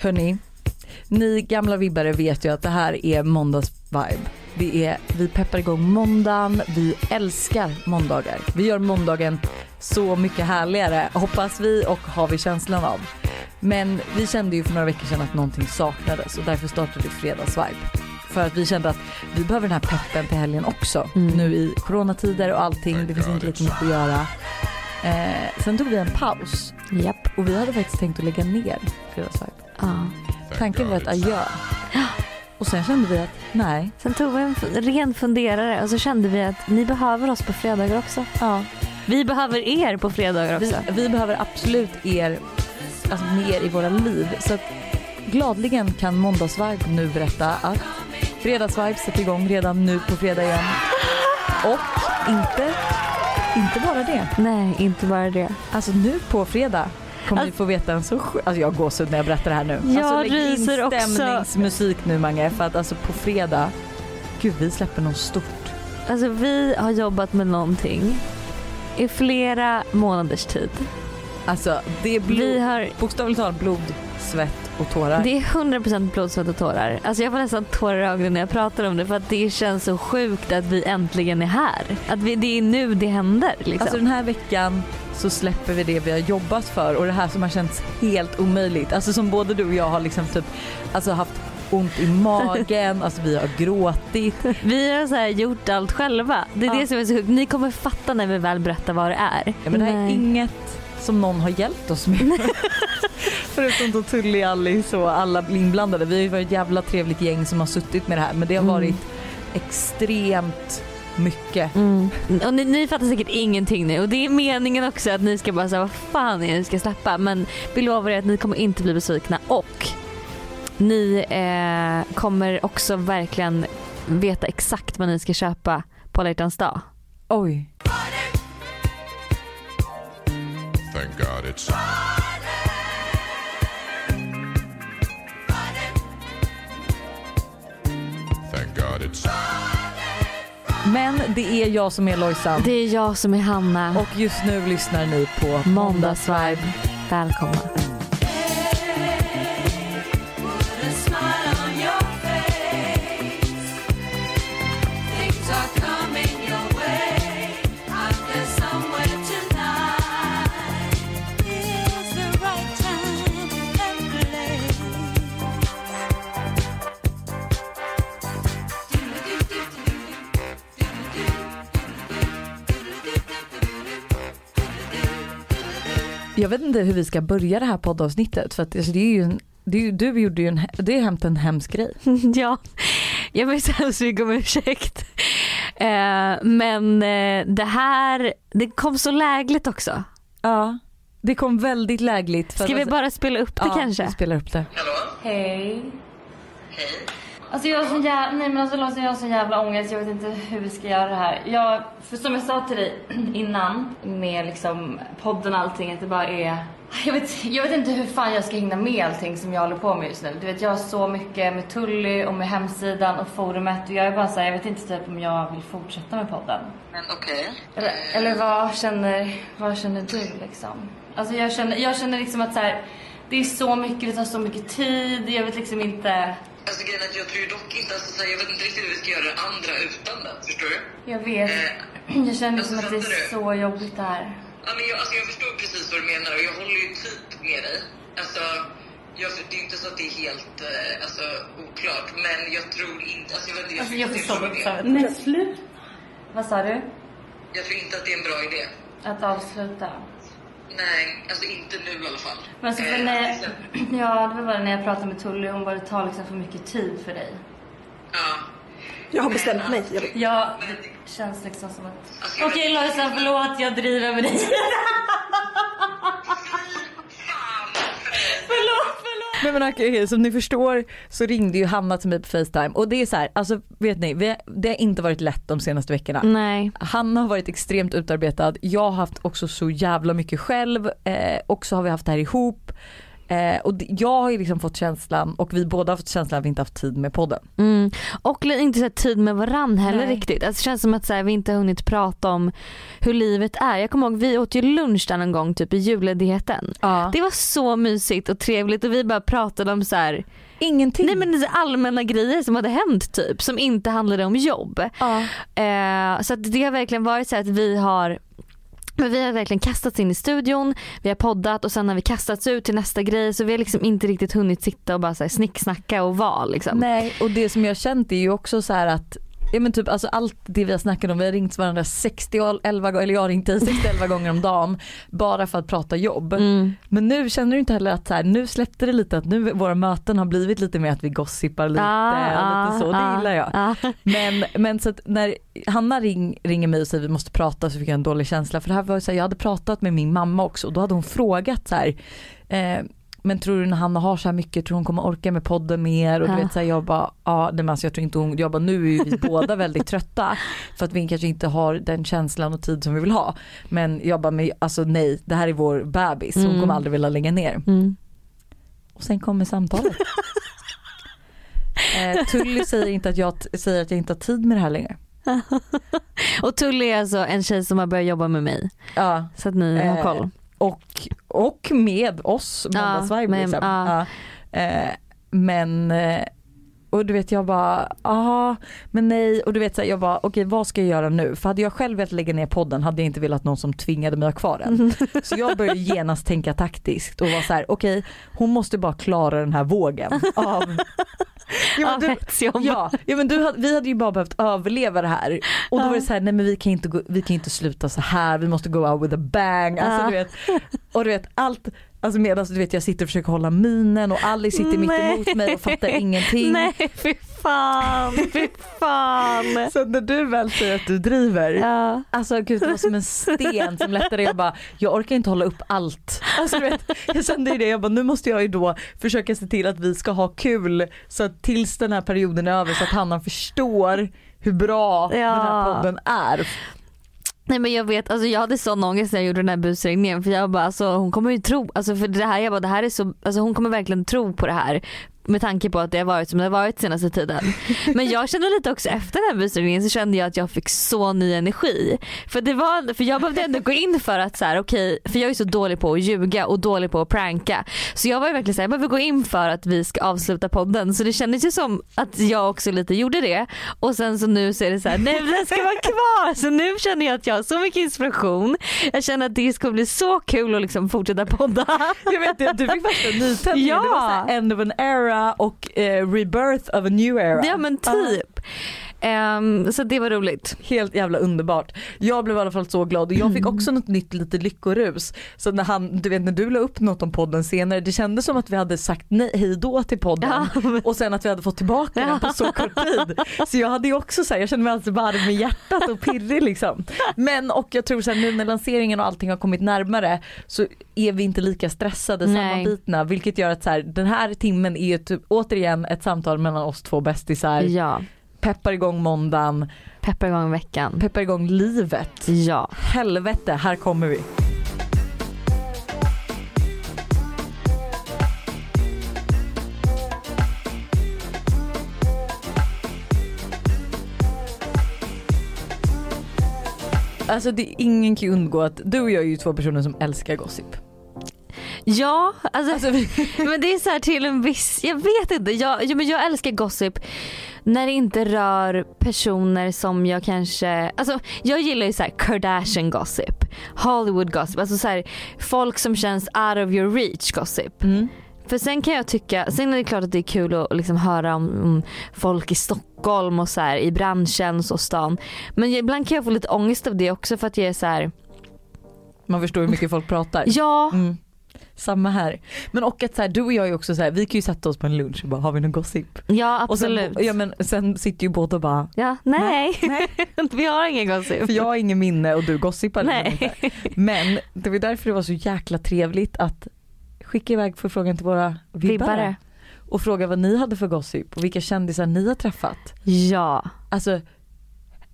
[0.00, 0.36] Hörni,
[1.08, 4.18] ni gamla vibbare vet ju att det här är måndagsvibe.
[4.54, 8.38] Det är, vi peppar igång måndagen, vi älskar måndagar.
[8.54, 9.40] Vi gör måndagen
[9.78, 13.00] så mycket härligare, hoppas vi och har vi känslan av.
[13.60, 17.08] Men vi kände ju för några veckor sedan att någonting saknades och därför startade vi
[17.08, 17.90] fredagsvibe.
[18.30, 18.98] För att vi kände att
[19.36, 21.08] vi behöver den här peppen till helgen också.
[21.14, 21.36] Mm.
[21.36, 24.26] Nu i coronatider och allting, det finns inte lika mycket att göra.
[25.04, 27.38] Eh, sen tog vi en paus Japp.
[27.38, 28.78] och vi hade faktiskt tänkt att lägga ner
[29.14, 29.57] fredagsvibe.
[29.80, 30.06] Ja.
[30.58, 31.38] Tanken var ett adjö.
[32.58, 36.28] Och sen kände vi att nej, Sen tog vi en ren funderare och så kände
[36.28, 38.24] vi att ni behöver oss på fredagar också.
[38.40, 38.64] ja,
[39.06, 40.76] Vi behöver er på fredagar vi, också.
[40.92, 42.38] vi behöver absolut er
[43.10, 44.28] alltså, mer i våra liv.
[44.40, 44.60] Så att
[45.26, 47.78] gladligen kan Måndagsvibe nu berätta att
[48.42, 50.64] Fredagsvibe sätter igång redan nu på fredag igen.
[51.64, 51.78] Och
[52.28, 52.74] inte,
[53.56, 54.28] inte bara det.
[54.38, 55.48] Nej, inte bara det.
[55.72, 56.88] Alltså nu på fredag
[57.28, 58.42] kommer ni Alltså- få veta en så sjuk...
[58.46, 59.80] Alltså jag går så när jag berättar det här nu.
[59.94, 60.98] Jag alltså, ryser också.
[61.00, 63.70] stämningsmusik nu Mange för att alltså på fredag,
[64.40, 65.44] gud vi släpper något stort.
[66.08, 68.20] Alltså vi har jobbat med någonting
[68.96, 70.70] i flera månaders tid.
[71.46, 75.20] Alltså det är blod, Vi har, bokstavligt talat blod, svett och tårar.
[75.24, 77.00] det är 100% blod, svett och tårar.
[77.04, 79.50] Alltså jag får nästan tårar i ögonen när jag pratar om det för att det
[79.50, 81.82] känns så sjukt att vi äntligen är här.
[82.08, 83.82] Att vi, det är nu det händer liksom.
[83.82, 84.82] Alltså den här veckan
[85.18, 88.40] så släpper vi det vi har jobbat för och det här som har känts helt
[88.40, 88.92] omöjligt.
[88.92, 90.44] Alltså som både du och jag har liksom typ
[90.92, 91.32] alltså haft
[91.70, 94.34] ont i magen, alltså vi har gråtit.
[94.64, 96.44] Vi har så gjort allt själva.
[96.54, 96.80] Det är Ja.
[96.80, 97.28] det som är så sjukt.
[97.28, 99.54] Ni kommer fatta när vi väl berättar vad det är.
[99.64, 100.14] Ja, men det här är Nej.
[100.14, 102.40] inget som någon har hjälpt oss med.
[103.54, 106.04] Förutom då Tully, Alice och alla inblandade.
[106.04, 108.48] Vi har ju varit ett jävla trevligt gäng som har suttit med det här men
[108.48, 108.74] det har Mm.
[108.74, 108.94] varit
[109.54, 110.82] extremt
[111.18, 111.74] mycket.
[111.74, 112.10] Mm.
[112.44, 115.52] Och ni, ni fattar säkert ingenting nu och det är meningen också att ni ska
[115.52, 118.36] bara säga vad fan är det ni ska släppa men vi lovar er att ni
[118.36, 119.88] kommer inte bli besvikna och
[120.76, 123.66] ni eh, kommer också verkligen
[124.06, 126.80] veta exakt vad ni ska köpa på alla hjärtans dag.
[127.28, 127.70] Oj.
[130.92, 131.70] Thank God it's
[138.50, 139.47] Thank God it's
[140.92, 143.98] Men det är jag som är Lojsan Det är jag som är Hanna.
[144.00, 146.62] och just nu lyssnar ni på Måndagsvibe.
[147.10, 147.87] Välkomna.
[176.38, 179.12] Jag vet inte hur vi ska börja det här poddavsnittet för att alltså, det är
[179.12, 181.92] ju en, det är du gjorde ju en, det är hämt en hemsk grej.
[182.34, 182.56] ja,
[183.32, 185.04] jag ber så hemskt mycket om ursäkt.
[185.76, 190.04] Eh, men eh, det här, det kom så lägligt också.
[190.42, 190.78] Ja.
[191.20, 192.52] Det kom väldigt lägligt.
[192.52, 194.04] För Ska att, vi bara spela upp det ja, kanske?
[194.04, 194.64] vi spelar upp det.
[195.22, 195.82] Hej.
[196.70, 196.90] Hej.
[197.50, 199.92] Alltså jag har sån jävla, nej men alltså jag har sån jävla ångest.
[199.92, 201.42] Jag vet inte hur vi ska göra det här.
[201.44, 202.98] Jag, för som jag sa till dig
[203.34, 206.56] innan med liksom podden och allting att det bara är
[207.04, 209.76] jag vet, jag vet inte hur fan jag ska hinna med allting som jag håller
[209.76, 210.36] på med just nu.
[210.40, 214.06] Du vet jag har så mycket med Tully och med hemsidan och forumet och jag
[214.06, 216.60] är bara såhär, jag vet inte typ om jag vill fortsätta med podden.
[216.92, 217.52] Men okej.
[217.76, 220.88] Eller, eller vad känner, vad känner du liksom?
[221.14, 222.82] Alltså jag känner, jag känner liksom att så här,
[223.28, 226.34] det är så mycket, det tar så mycket tid, jag vet liksom inte.
[226.68, 228.84] Alltså grejen är att jag tror dock inte, alltså, så här, jag vet inte riktigt
[228.84, 230.36] hur vi ska göra det andra utan den.
[230.48, 230.78] Förstår du?
[231.14, 233.28] Jag vet, Eh, jag känner liksom att det är du?
[233.36, 234.24] så jobbigt det här.
[234.66, 237.26] Ja, men jag, alltså, jag förstår precis vad du menar och jag håller ju typ
[237.50, 237.78] med dig.
[238.22, 238.42] Alltså,
[239.22, 241.24] jag, det är inte så att det är helt eh, alltså,
[241.64, 243.30] oklart, men jag tror inte...
[243.36, 244.82] Alltså, jag, vet, inte, Alltså jag förstår inte.
[244.96, 245.60] Men sluta.
[246.36, 246.74] Vad sa du?
[247.56, 248.62] Jag tror inte att det är en bra idé.
[249.10, 249.88] Att avsluta?
[250.78, 252.36] Nej, alltså inte nu i alla fall.
[252.60, 253.52] Men alltså, för Eh, när, sen-
[254.00, 256.34] ja, det var bara när jag pratade med Tully, hon bara det tar liksom för
[256.34, 257.32] mycket tid för dig.
[258.12, 258.18] ja.
[259.10, 259.82] Jag har bestämt mig.
[259.92, 260.16] Jag vet.
[260.16, 262.22] Ja, det känns liksom som att...
[262.22, 264.38] Alltså, Okej vet- Lojsan, förlåt jag driver med dig.
[264.38, 264.48] Fan!
[268.46, 269.17] förlåt, förlåt.
[269.44, 272.88] Men, men okej, som ni förstår så ringde ju Hanna till mig på Facetime och
[272.88, 275.92] det är så här, alltså vet ni, vi, det har inte varit lätt de senaste
[275.92, 276.22] veckorna.
[276.22, 276.70] Nej.
[276.74, 281.66] Hanna har varit extremt utarbetad, jag har haft också så jävla mycket själv, eh, och
[281.66, 282.72] så har vi haft det här ihop.
[283.28, 286.44] Eh, och jag har ju liksom fått känslan och vi båda har fått känslan att
[286.44, 287.38] vi inte haft tid med podden.
[287.56, 287.90] Mm.
[288.22, 290.16] Och inte så tid med varann heller Nej.
[290.16, 290.44] riktigt.
[290.44, 292.52] Alltså, det känns som att så här, vi inte har hunnit prata om
[293.00, 293.76] hur livet är.
[293.76, 296.74] Jag kommer ihåg vi åt ju lunch där någon gång typ i julledigheten.
[296.80, 297.10] Ja.
[297.12, 300.24] Det var så mysigt och trevligt och vi bara pratade om så här,
[300.58, 301.06] Ingenting.
[301.06, 304.80] nej men allmänna grejer som hade hänt typ som inte handlade om jobb.
[305.00, 305.18] ja.
[305.62, 308.18] Eh, så det har verkligen varit så att vi har
[308.98, 312.00] men vi har verkligen kastats in i studion, vi har poddat och sen har vi
[312.00, 315.14] kastats ut till nästa grej så vi har liksom inte riktigt hunnit sitta och bara
[315.14, 316.78] så här snicksnacka och vara liksom.
[316.78, 319.16] Nej och det som jag har känt är ju också så här att
[319.52, 322.38] Ja men typ alltså allt det vi har snackat om, vi har ringt varandra 60
[322.62, 324.78] 11 gånger, eller jag har ringt dig 60 11 gånger om dagen
[325.10, 326.32] bara för att prata jobb.
[326.32, 326.72] Mm.
[326.88, 329.52] Men nu känner du inte heller att så här, nu släppte det lite att nu
[329.52, 332.98] våra möten har blivit lite mer att vi gossipar lite Ah, och lite så, det
[332.98, 333.50] ah, gillar jag.
[333.54, 333.74] ah.
[334.02, 335.34] Men, men så att när
[335.66, 338.60] Hanna ring, ringer mig och säger vi måste prata så fick jag en dålig känsla
[338.60, 340.80] för det här var så här, jag hade pratat med min mamma också och då
[340.80, 341.94] hade hon frågat så här
[342.48, 342.84] eh,
[343.28, 345.82] men tror du när Hanna har så här mycket, tror hon kommer orka med podden
[345.82, 346.20] mer?
[346.20, 346.38] Och du Ja.
[346.40, 348.58] vet så här, jag bara, ja nej, men alltså jag tror inte hon, jag bara
[348.58, 350.36] nu är vi båda väldigt trötta
[350.78, 353.34] för att vi kanske inte har den känslan och tid som vi vill ha.
[353.68, 356.60] Men jag bara, men alltså nej det här är vår bebis, hon Mm.
[356.60, 357.54] kommer aldrig vilja lägga ner.
[357.66, 357.96] Mm.
[358.94, 359.96] Och sen kommer samtalet.
[361.98, 364.70] eh, Tully säger inte att jag säger att jag inte har tid med det här
[364.70, 364.96] längre.
[366.42, 369.54] Och Tully är alltså en tjej som har börjat jobba med mig Ja, så att
[369.54, 370.30] ni har Eh, koll.
[370.58, 373.58] Och, och med oss, Måndagsvibe men- liksom.
[373.62, 374.06] ja.
[374.50, 374.58] Ja.
[374.60, 374.90] Eh,
[375.30, 376.22] men, eh,
[376.90, 378.56] och du vet jag bara, ja
[378.90, 381.36] men nej och du vet så här, jag bara okej vad ska jag göra nu?
[381.36, 384.16] För hade jag själv velat lägga ner podden hade jag inte velat någon som tvingade
[384.16, 384.92] mig att ha kvar den.
[385.24, 388.04] Så jag började genast tänka taktiskt och var så här okej
[388.36, 390.62] hon måste bara klara den här vågen av
[391.78, 395.40] Ja, men du, ja, ja men du, vi hade ju bara behövt överleva det här.
[395.70, 397.50] Och då var det så här, nej men vi kan inte, gå, vi kan inte
[397.50, 399.78] sluta så här, vi måste go out with a bang.
[399.78, 400.30] Alltså, du vet,
[400.92, 401.68] och du vet allt,
[402.00, 405.34] alltså medan du vet jag sitter och försöker hålla minen och Alice sitter mitt emot
[405.36, 406.52] mig och fattar ingenting.
[406.52, 408.48] Nej fy fan, fy
[408.80, 409.70] fan.
[409.72, 412.02] Så när du väl säger att du driver, Ja.
[412.10, 414.22] alltså gud det var som en sten som lättade.
[414.22, 416.22] Jag bara, jag orkar inte hålla upp allt.
[416.40, 419.34] Alltså, du vet, jag kände ju det, jag bara nu måste jag ju då försöka
[419.34, 422.74] se till att vi ska ha kul så att tills den här perioden är över
[422.74, 424.08] så att Hanna förstår
[424.40, 425.18] hur bra Ja.
[425.18, 426.48] den här podden är.
[427.48, 430.22] Nej men jag vet, alltså jag hade sån ångest när jag gjorde den här busringningen
[430.22, 432.68] för jag bara alltså hon kommer ju tro, alltså för det här, jag bara det
[432.68, 434.82] här är så, alltså hon kommer verkligen tro på det här
[435.28, 437.40] med tanke på att det har varit som det har varit senaste tiden.
[437.94, 440.68] Men jag kände lite också efter den här busringningen så kände jag att jag fick
[440.68, 441.98] så ny energi.
[442.28, 445.18] För det var, för jag behövde ändå gå in för att så här, okej, för
[445.18, 447.64] jag är så dålig på att ljuga och dålig på att pranka.
[447.94, 450.48] Så jag var ju verkligen såhär, jag behöver gå in för att vi ska avsluta
[450.48, 450.94] podden.
[450.94, 453.46] Så det kändes ju som att jag också lite gjorde det.
[453.80, 456.34] Och sen så nu så är det så här, nej den ska vara kvar.
[456.34, 458.56] Så nu känner jag att jag har så mycket inspiration.
[458.92, 461.66] Jag känner att det ska bli så kul att liksom fortsätta podda.
[462.04, 463.82] Jag vet det, du fick värsta nytändningen, Ja.
[463.82, 467.44] det var så här end of an era och eh, rebirth of a new era.
[467.46, 468.40] Ja men typ.
[469.00, 470.56] Ehm, så det var roligt.
[470.62, 471.72] Helt jävla underbart.
[471.98, 475.12] Jag blev i alla fall så glad och jag fick också något nytt lite lyckorus.
[475.36, 478.24] Så när han, du vet när du la upp något om podden senare, det kändes
[478.24, 481.24] som att vi hade sagt nej, hej då till podden Ja, men- och sen att
[481.24, 483.18] vi hade fått tillbaka den på så kort tid.
[483.48, 486.00] Så jag hade ju också så här, jag kände mig alltså varm i hjärtat och
[486.00, 486.84] pirrig liksom.
[487.16, 490.66] Men och jag tror så här, nu när lanseringen och allting har kommit närmare så
[490.94, 492.34] är vi inte lika stressade, Nej.
[492.50, 496.38] sammanbitna vilket gör att så här, den här timmen är ju typ, återigen ett samtal
[496.38, 497.62] mellan oss två bästisar.
[497.62, 498.00] Ja,
[498.48, 501.00] Peppar igång måndagen, peppar igång veckan.
[501.00, 502.28] peppar igång livet.
[502.28, 502.70] Ja.
[502.72, 504.20] Helvete, här kommer vi.
[517.26, 520.36] Alltså det, ingen kan undgå att du och jag är ju två personer som älskar
[520.36, 520.87] gossip.
[521.84, 522.88] Ja, alltså, Alltså,
[523.42, 526.26] men det är så här till en viss, jag vet inte, jag, ja, men jag
[526.26, 526.98] älskar gossip
[527.62, 532.90] när det inte rör personer som jag kanske, alltså jag gillar ju så här Kardashian
[532.90, 533.44] gossip,
[533.76, 535.02] Hollywood gossip, alltså så här,
[535.38, 537.82] folk som känns out of your reach gossip.
[537.82, 538.08] mm.
[538.46, 540.96] För sen kan jag tycka, sen är det klart att det är kul att liksom
[540.96, 541.82] höra om, om
[542.14, 545.18] folk i Stockholm och så här, i branschen och stan.
[545.54, 547.86] Men ibland kan jag få lite ångest av det också för att jag är så
[547.86, 548.10] här,
[549.26, 550.44] Man förstår hur mycket folk pratar.
[550.46, 551.16] ja, Mm.
[551.74, 552.40] Samma här.
[552.72, 554.42] Men och att så här, du och jag är också så här, vi kan ju
[554.42, 556.18] sätta oss på en lunch och bara har vi någon gossip?
[556.26, 557.18] ja Och sen, absolut.
[557.26, 560.08] ja, men sen sitter ju båda och bara ja, nej, nej.
[560.52, 561.46] vi har ingen gossip.
[561.46, 563.52] För jag har ingen minne och du gossipar Nej.
[563.96, 566.68] Men det var därför det var så jäkla trevligt att
[567.24, 568.92] skicka iväg förfrågan till våra vibbare.
[568.92, 569.36] Vibbare.
[569.90, 572.94] Och fråga vad ni hade för gossip och vilka kändisar ni har träffat.
[573.04, 574.20] Ja, Alltså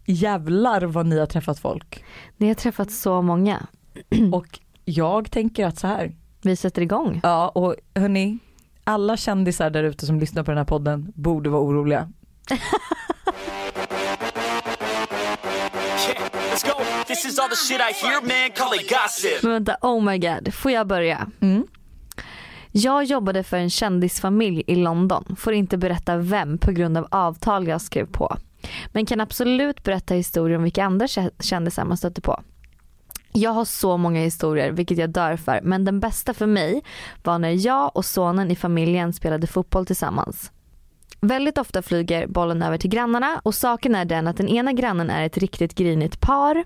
[0.07, 2.05] jävlar vad ni har träffat folk.
[2.37, 3.67] ni har träffat så många.
[4.33, 6.13] Och jag tänker att så här,
[6.45, 7.21] Vi sätter igång.
[7.23, 8.39] Ja och hörni,
[8.85, 12.09] alla kändisar där ute som lyssnar på den här podden borde vara oroliga.
[19.43, 20.55] Men vänta, oh my god.
[20.55, 21.27] Får jag börja?
[21.41, 21.67] Mm.
[22.73, 25.37] Jag jobbade för en kändisfamilj i London.
[25.39, 28.37] Får inte berätta vem på grund av avtal jag skrev på.
[28.87, 32.43] Men kan absolut berätta historier om vilka andra kä- kändisar man stötte på.
[33.37, 36.83] Jag har så många historier vilket jag dör för men den bästa för mig
[37.23, 40.53] var när jag och sonen i familjen spelade fotboll tillsammans.
[41.21, 45.11] Väldigt ofta flyger bollen över till grannarna och saken är den att den ena grannen
[45.11, 46.65] är ett riktigt grinigt par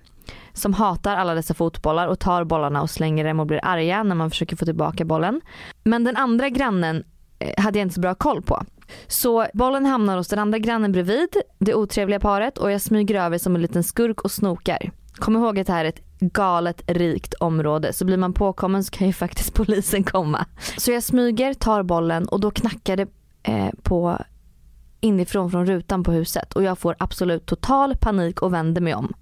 [0.52, 4.14] som hatar alla dessa fotbollar och tar bollarna och slänger dem och blir arga när
[4.14, 5.40] man försöker få tillbaka bollen.
[5.84, 7.04] Men den andra grannen
[7.38, 8.64] eh, hade jag inte så bra koll på.
[9.06, 13.38] Så bollen hamnar hos den andra grannen bredvid det otrevliga paret och jag smyger över
[13.38, 14.90] som en liten skurk och snokar.
[15.12, 18.90] Kom ihåg att det här är ett galet rikt område så blir man påkommen så
[18.90, 20.46] kan ju faktiskt polisen komma.
[20.76, 23.08] Så jag smyger, tar bollen och då knackar det
[23.42, 24.18] eh, på
[25.00, 29.12] inifrån från rutan på huset och jag får absolut total panik och vänder mig om.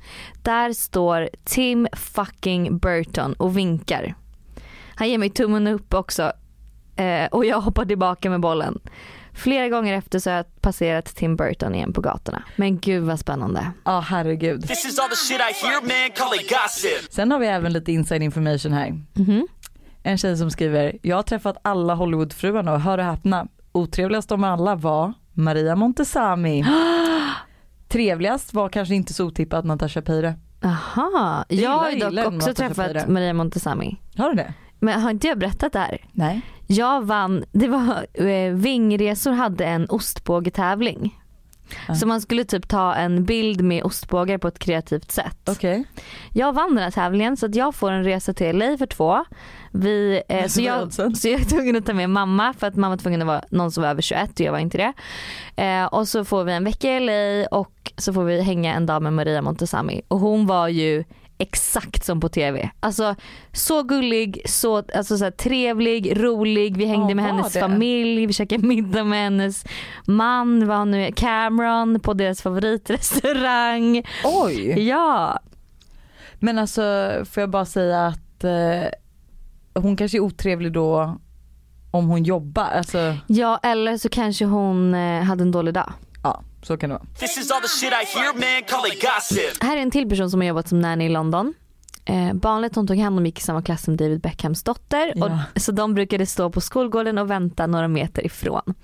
[0.42, 4.14] Där står Tim fucking Burton och vinkar.
[4.94, 6.32] Han ger mig tummen upp också
[6.96, 8.80] eh, och jag hoppar tillbaka med bollen.
[9.36, 12.42] Flera gånger efter så har jag passerat Tim Burton igen på gatorna.
[12.56, 13.70] Men gud vad spännande.
[13.84, 14.68] Ja herregud.
[14.68, 16.10] This is all the shit I hear, man.
[16.16, 17.12] Call it gossip.
[17.12, 18.90] Sen har vi även lite inside information här.
[19.14, 19.46] Mhm.
[20.02, 24.44] En tjej som skriver, jag har träffat alla Hollywoodfruarna och hör och häpna, otrevligast av
[24.44, 26.64] alla var Maria Montesami.
[27.88, 30.34] Trevligast var kanske inte så otippat Natasha Peire.
[30.64, 33.08] Aha, Jag jag har gillar- ju dock också Natasha träffat.
[33.08, 33.96] Maria Montesami.
[34.16, 34.54] Har du det?
[34.78, 36.04] Men har inte jag berättat det här?
[36.12, 36.40] Nej.
[36.66, 41.20] Jag vann, det var, eh, Vingresor hade en ostbågetävling.
[41.88, 41.94] Ja.
[41.94, 45.48] Så man skulle typ ta en bild med ostbågar på ett kreativt sätt.
[45.48, 45.84] Okej.
[46.32, 49.24] Jag vann den här tävlingen så att jag får en resa till LA för två.
[49.72, 52.88] Vi, eh, så, jag, så jag är tvungen att ta med mamma för att mamma
[52.88, 54.92] var tvungen att vara någon som var över 21 och jag var inte det.
[55.62, 58.86] Eh, och så får vi en vecka i LA och så får vi hänga en
[58.86, 61.04] dag med Maria Montesami och hon var ju
[61.38, 62.70] exakt som på tv.
[62.80, 63.14] Alltså
[63.52, 66.76] så gullig, så, alltså, så här, trevlig, rolig.
[66.76, 67.60] Vi hängde Ja, med hennes det?
[67.60, 69.64] familj, vi käkade middag med hennes
[70.06, 74.02] man, vad han nu är, Cameron på deras favoritrestaurang.
[74.24, 74.88] Oj.
[74.88, 75.38] Ja,
[76.38, 76.82] Men alltså
[77.30, 78.88] får jag bara säga att eh,
[79.82, 81.16] hon kanske är otrevlig då
[81.90, 82.64] om hon jobbar.
[82.64, 85.92] Alltså Ja eller så kanske hon eh, hade en dålig dag.
[86.66, 87.06] Så kan det vara.
[89.60, 91.54] Här är en till person som har jobbat som nanny i London.
[92.04, 95.12] Eh, barnet hon tog hand om gick i samma klass som David Beckhams dotter.
[95.16, 95.24] Ja.
[95.54, 98.74] Och, så de brukade stå på skolgården och vänta några meter ifrån.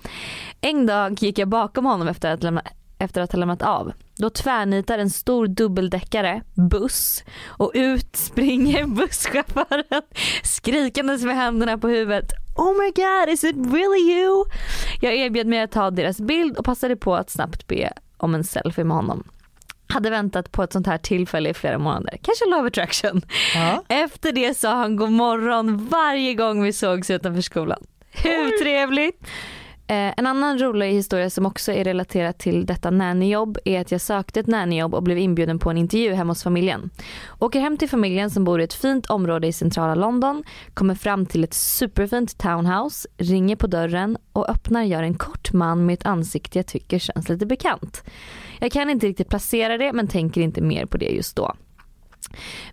[0.61, 2.63] En dag gick jag bakom honom efter att, lämna,
[2.99, 3.91] efter att ha lämnat av.
[4.17, 10.01] Då tvärnitar en stor dubbeldäckare buss och ut springer busschauffören
[10.43, 12.42] skrikandes med händerna på huvudet.
[12.55, 14.45] Oh my god, is it really you?
[15.01, 18.43] Jag erbjöd mig att ta deras bild och passade på att snabbt be om en
[18.43, 19.23] selfie med honom.
[19.87, 22.17] Hade väntat på ett sånt här tillfälle i flera månader.
[22.21, 23.21] Kanske love attraction.
[23.55, 23.83] Ja.
[23.87, 27.83] Efter det sa han god morgon varje gång vi sågs utanför skolan.
[28.11, 29.27] Hur trevligt?
[29.87, 34.01] Eh, en annan rolig historia som också är relaterat till detta nannyjobb är att jag
[34.01, 36.89] sökte ett nannyjobb och blev inbjuden på en intervju hemma hos familjen.
[37.39, 41.25] Åker hem till familjen som bor i ett fint område i centrala London, kommer fram
[41.25, 46.05] till ett superfint townhouse, ringer på dörren och öppnar gör en kort man med ett
[46.05, 48.03] ansikte jag tycker känns lite bekant.
[48.59, 51.53] Jag kan inte riktigt placera det men tänker inte mer på det just då.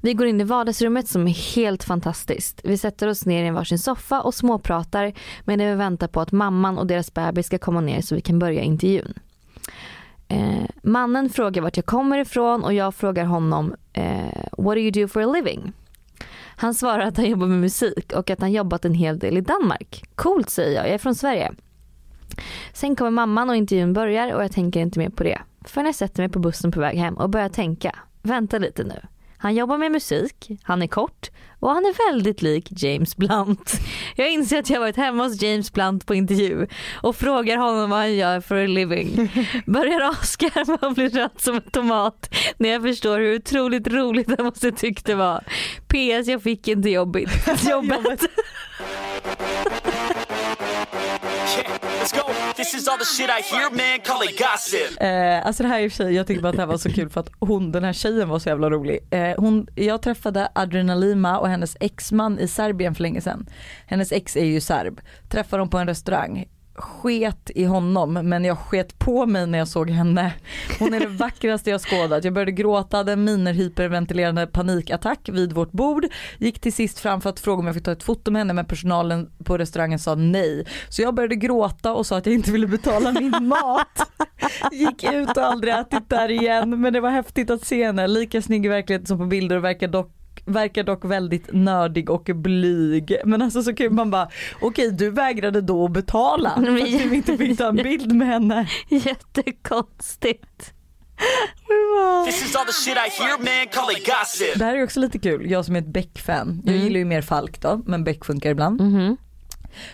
[0.01, 2.61] Vi går in i vardagsrummet som är helt fantastiskt.
[2.65, 5.13] Vi sätter oss ner i en varsin soffa och småpratar
[5.45, 8.39] medan vi väntar på att mamman och deras bebis ska komma ner så vi kan
[8.39, 9.15] börja intervjun.
[10.29, 14.91] Eh, mannen frågar vart jag kommer ifrån och jag frågar honom eh, What do you
[14.91, 15.73] do for a living?
[16.57, 19.41] Han svarar att han jobbar med musik och att han jobbat en hel del i
[19.41, 20.05] Danmark.
[20.15, 21.53] Coolt säger jag, jag är från Sverige.
[22.73, 25.39] Sen kommer mamman och intervjun börjar och jag tänker inte mer på det.
[25.65, 29.01] Förrän jag sätter mig på bussen på väg hem och börjar tänka, vänta lite nu.
[29.43, 31.31] Han jobbar med musik, han är kort
[31.61, 33.73] och han är väldigt lik James Blunt.
[34.17, 36.67] Jag inser att jag varit hemma hos James Blunt på intervju
[37.03, 39.33] och frågar honom vad han gör för a living.
[39.67, 44.47] Börjar asgarva och blir röd som en tomat när jag förstår hur otroligt roligt han
[44.47, 45.45] måste tyckt det var.
[45.89, 47.31] PS jag fick inte jobbigt.
[47.71, 48.23] jobbet.
[52.71, 54.01] This is all the shit I hear, man.
[54.05, 55.01] Call it gossip.
[55.01, 56.67] Eh, alltså det här är i och för sig, jag tycker bara att det här
[56.67, 58.99] var så kul för att hon, den här tjejen var så jävla rolig.
[59.11, 63.47] Eh, hon, jag träffade Adriana Lima och hennes exman i Serbien för länge sedan.
[63.87, 65.01] Hennes ex är ju serb.
[65.29, 66.47] Träffade dem på en restaurang
[66.81, 70.33] sket i honom men jag sket på mig när jag såg henne.
[70.79, 72.25] Hon är det vackraste jag skådat.
[72.25, 76.07] Jag började gråta, hade en miner hyperventilerande panikattack vid vårt bord.
[76.39, 78.53] Gick till sist fram för att fråga om jag fick ta ett foto med henne
[78.53, 80.67] men personalen på restaurangen sa nej.
[80.89, 84.11] Så jag började gråta och sa att jag inte ville betala min mat.
[84.73, 88.07] Gick ut och aldrig ätit där igen men det var häftigt att se henne.
[88.07, 92.31] Lika snygg i verkligheten som på bilder och verkar dock verkar dock väldigt nördig och
[92.35, 93.17] blyg.
[93.25, 94.29] Men alltså så kul man bara
[94.61, 98.29] okej du vägrade då att betala för att du inte fick ta en bild med
[98.29, 98.69] henne.
[98.89, 100.75] Jättekonstigt.
[104.45, 104.59] Hear.
[104.59, 106.63] Det här är också lite kul, jag som är ett Beck-fan.
[106.65, 108.81] Jag gillar ju mer Falk då men Beck funkar ibland.
[108.81, 109.17] Mhm.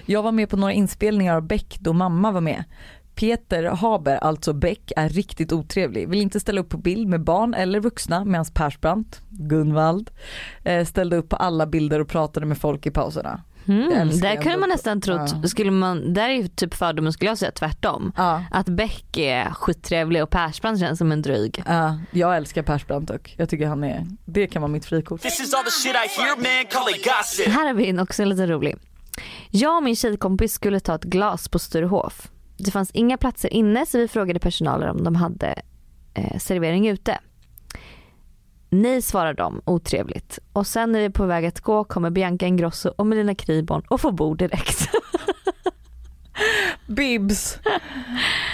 [0.06, 2.64] Jag var med på några inspelningar av Beck då mamma var med.
[3.16, 6.08] Peter Haber, alltså Beck, är riktigt otrevlig.
[6.08, 10.11] Vill inte ställa upp på bild med barn eller vuxna medan Persbrandt, Gunvald,
[10.64, 13.40] eh, ställde upp på alla bilder och pratade med folk i pauserna.
[13.68, 14.08] Mm.
[14.20, 15.49] Där kunde man nästan trott, Ja.
[15.49, 18.12] skulle man, där är ju typ fördomen skulle jag säga tvärtom.
[18.16, 18.44] Ja.
[18.50, 21.62] Att Beck är skittrevlig och Persbrandt känns som en dryg.
[21.66, 23.35] Ja, jag älskar Persbrandt dock.
[23.38, 25.20] Jag tycker han är, det kan vara mitt frikort.
[25.23, 26.70] This is all the shit I hear, man.
[26.70, 27.46] Call it gossip.
[27.54, 28.76] Här har vi en också lite rolig.
[29.50, 32.28] Jag och min tjejkompis skulle ta ett glas på Sturehof.
[32.56, 35.62] Det fanns inga platser inne så vi frågade personalen om de hade
[36.14, 37.18] eh, servering ute.
[38.70, 40.38] Nej svarar de otrevligt.
[40.52, 43.82] Och sen när vi är på väg att gå kommer Bianca Ingrosso och Melina Kriborn
[43.88, 44.88] och får bord direkt.
[46.87, 47.59] Bibs,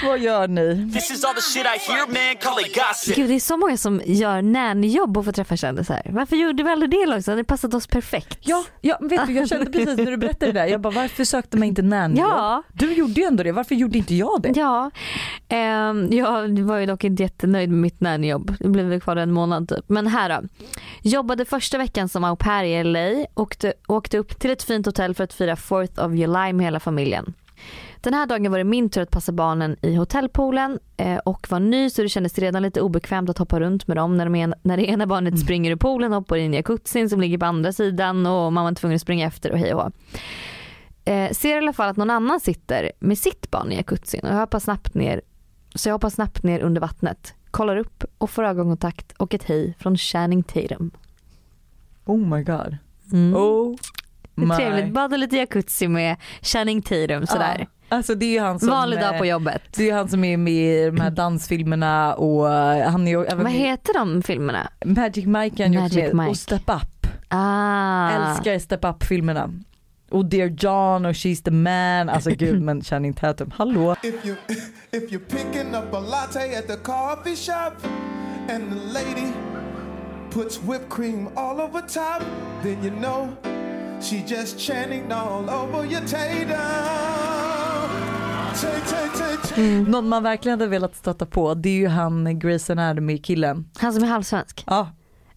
[0.04, 0.92] vad gör ni?
[0.92, 2.36] This is all the shit I hear, man.
[2.40, 3.16] Call it gossip.
[3.16, 6.02] Gud det är så många som gör nannyjobb och får träffa kändisar.
[6.10, 7.36] Varför gjorde vi aldrig det också?
[7.36, 8.38] Det passat oss perfekt.
[8.40, 11.24] Ja, ja vet du jag kände precis när du berättade det där, jag bara varför
[11.24, 12.28] sökte man inte nannyjobb?
[12.28, 12.62] Ja.
[12.72, 14.52] Du gjorde ju ändå det, varför gjorde inte jag det?
[14.56, 14.90] Ja,
[15.48, 18.54] ehm, jag var ju dock inte jättenöjd med mitt nannyjobb.
[18.58, 19.84] Det blev väl kvar en månad typ.
[19.86, 20.48] Men här då.
[21.02, 23.26] Jobbade första veckan som au pair i LA.
[23.34, 26.80] Åkte, åkte upp till ett fint hotell för att fira 4th of July med hela
[26.80, 27.34] familjen.
[28.00, 31.60] Den här dagen var det min tur att passa barnen i hotellpoolen eh, och var
[31.60, 34.54] ny så det kändes redan lite obekvämt att hoppa runt med dem när, de en,
[34.62, 37.46] när det ena barnet springer i poolen och hoppar in i jacuzzin som ligger på
[37.46, 39.92] andra sidan och mamma är tvungen att springa efter och hej och.
[41.04, 44.30] Eh, ser i alla fall att någon annan sitter med sitt barn i jacuzzin och
[44.30, 45.20] jag hoppar snabbt ner
[45.74, 49.76] så jag hoppar snabbt ner under vattnet, kollar upp och får ögonkontakt och ett hej
[49.78, 50.90] från Channing Tatum.
[52.04, 52.76] Oh my god.
[53.12, 53.36] Mm.
[53.36, 53.76] Oh
[54.34, 54.54] Det är my.
[54.54, 57.56] trevligt, bada lite jacuzzi med Channing Tatum sådär.
[57.58, 57.66] Ja.
[57.96, 59.62] Alltså det är han som, Vanlig dag eh, på jobbet.
[59.76, 63.42] Det är han som är med i de här dansfilmerna och eh, han är även
[63.44, 64.70] Vad heter de filmerna?
[64.84, 66.30] Magic Mike han Magic med Mike.
[66.30, 67.06] och Step Up.
[67.28, 68.10] Ah.
[68.10, 69.50] Älskar Step Up filmerna.
[70.10, 73.96] Och Dear John och She's the man, alltså gud men Channing Tatum, hallå.
[74.02, 74.36] If you
[74.92, 77.72] if you're picking up a latte at the coffee shop
[78.50, 79.32] and the lady
[80.30, 82.22] puts whipped cream all over top,
[82.62, 83.28] then you know
[84.02, 86.46] she just chanting all over your tay.
[89.86, 93.70] Någon man verkligen hade velat stöta på det är ju han Grey's Anatomy killen.
[93.78, 94.64] Han som är halvsvensk.
[94.66, 94.90] Ja,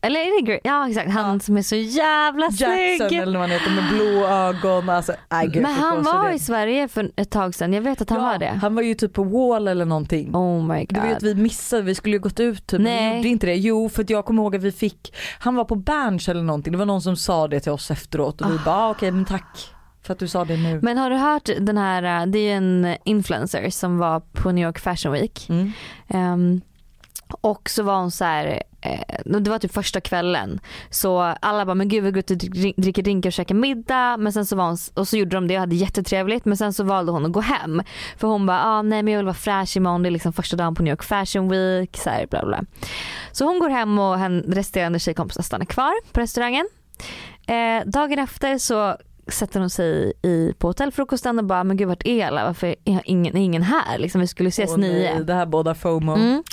[0.05, 1.39] Eller är det Gre- Ja exakt, han Ja.
[1.39, 3.21] som är så jävla Jackson snygg.
[3.21, 4.89] eller vad han heter med blå ögon.
[4.89, 6.33] Alltså, nej, gud, Men han var det.
[6.33, 8.59] i Sverige för ett tag sedan, jag vet att han ja, var det.
[8.61, 10.35] Han var ju typ på Wall eller någonting.
[10.35, 11.23] Oh my Du vet god.
[11.23, 13.09] vi missade, vi skulle ju gått ut typ, Nej.
[13.09, 13.55] vi gjorde inte det.
[13.55, 16.71] Jo för att jag kommer ihåg att vi fick, han var på Berns eller någonting,
[16.71, 19.25] det var någon som sa det till oss efteråt och vi bara ah, okej men
[19.25, 19.69] tack
[20.03, 20.79] för att du sa det nu.
[20.83, 24.65] Men har du hört den här, äh, det är en influencer som var på New
[24.65, 25.49] York Fashion Week.
[25.49, 25.71] Mm.
[26.07, 26.61] Ehm,
[27.41, 28.63] och så var hon så här,
[29.25, 30.59] det var typ första kvällen.
[30.89, 34.17] Så alla bara, men gud vi går ut och drick- dricker drinkar och käkar middag.
[34.17, 36.45] Men sen så var hon, och så gjorde de det och hade jättetrevligt.
[36.45, 37.81] Men sen så valde hon att gå hem.
[38.17, 40.03] För hon bara, ah, nej men jag vill vara fräsch imorgon.
[40.03, 41.97] Det är liksom första dagen på New York Fashion Week.
[41.97, 42.61] Så, här, bla bla.
[43.31, 46.67] så hon går hem och hen, resterande tjejkompisar stannar kvar på restaurangen.
[47.47, 52.05] Eh, dagen efter så sätter hon sig i, på hotellfrukosten och bara, men gud vart
[52.05, 52.45] är alla?
[52.45, 53.97] Varför är ingen, ingen här?
[53.97, 55.23] Liksom, vi skulle ses nej, nio.
[55.23, 56.15] Det här båda FOMO.
[56.15, 56.43] Mm.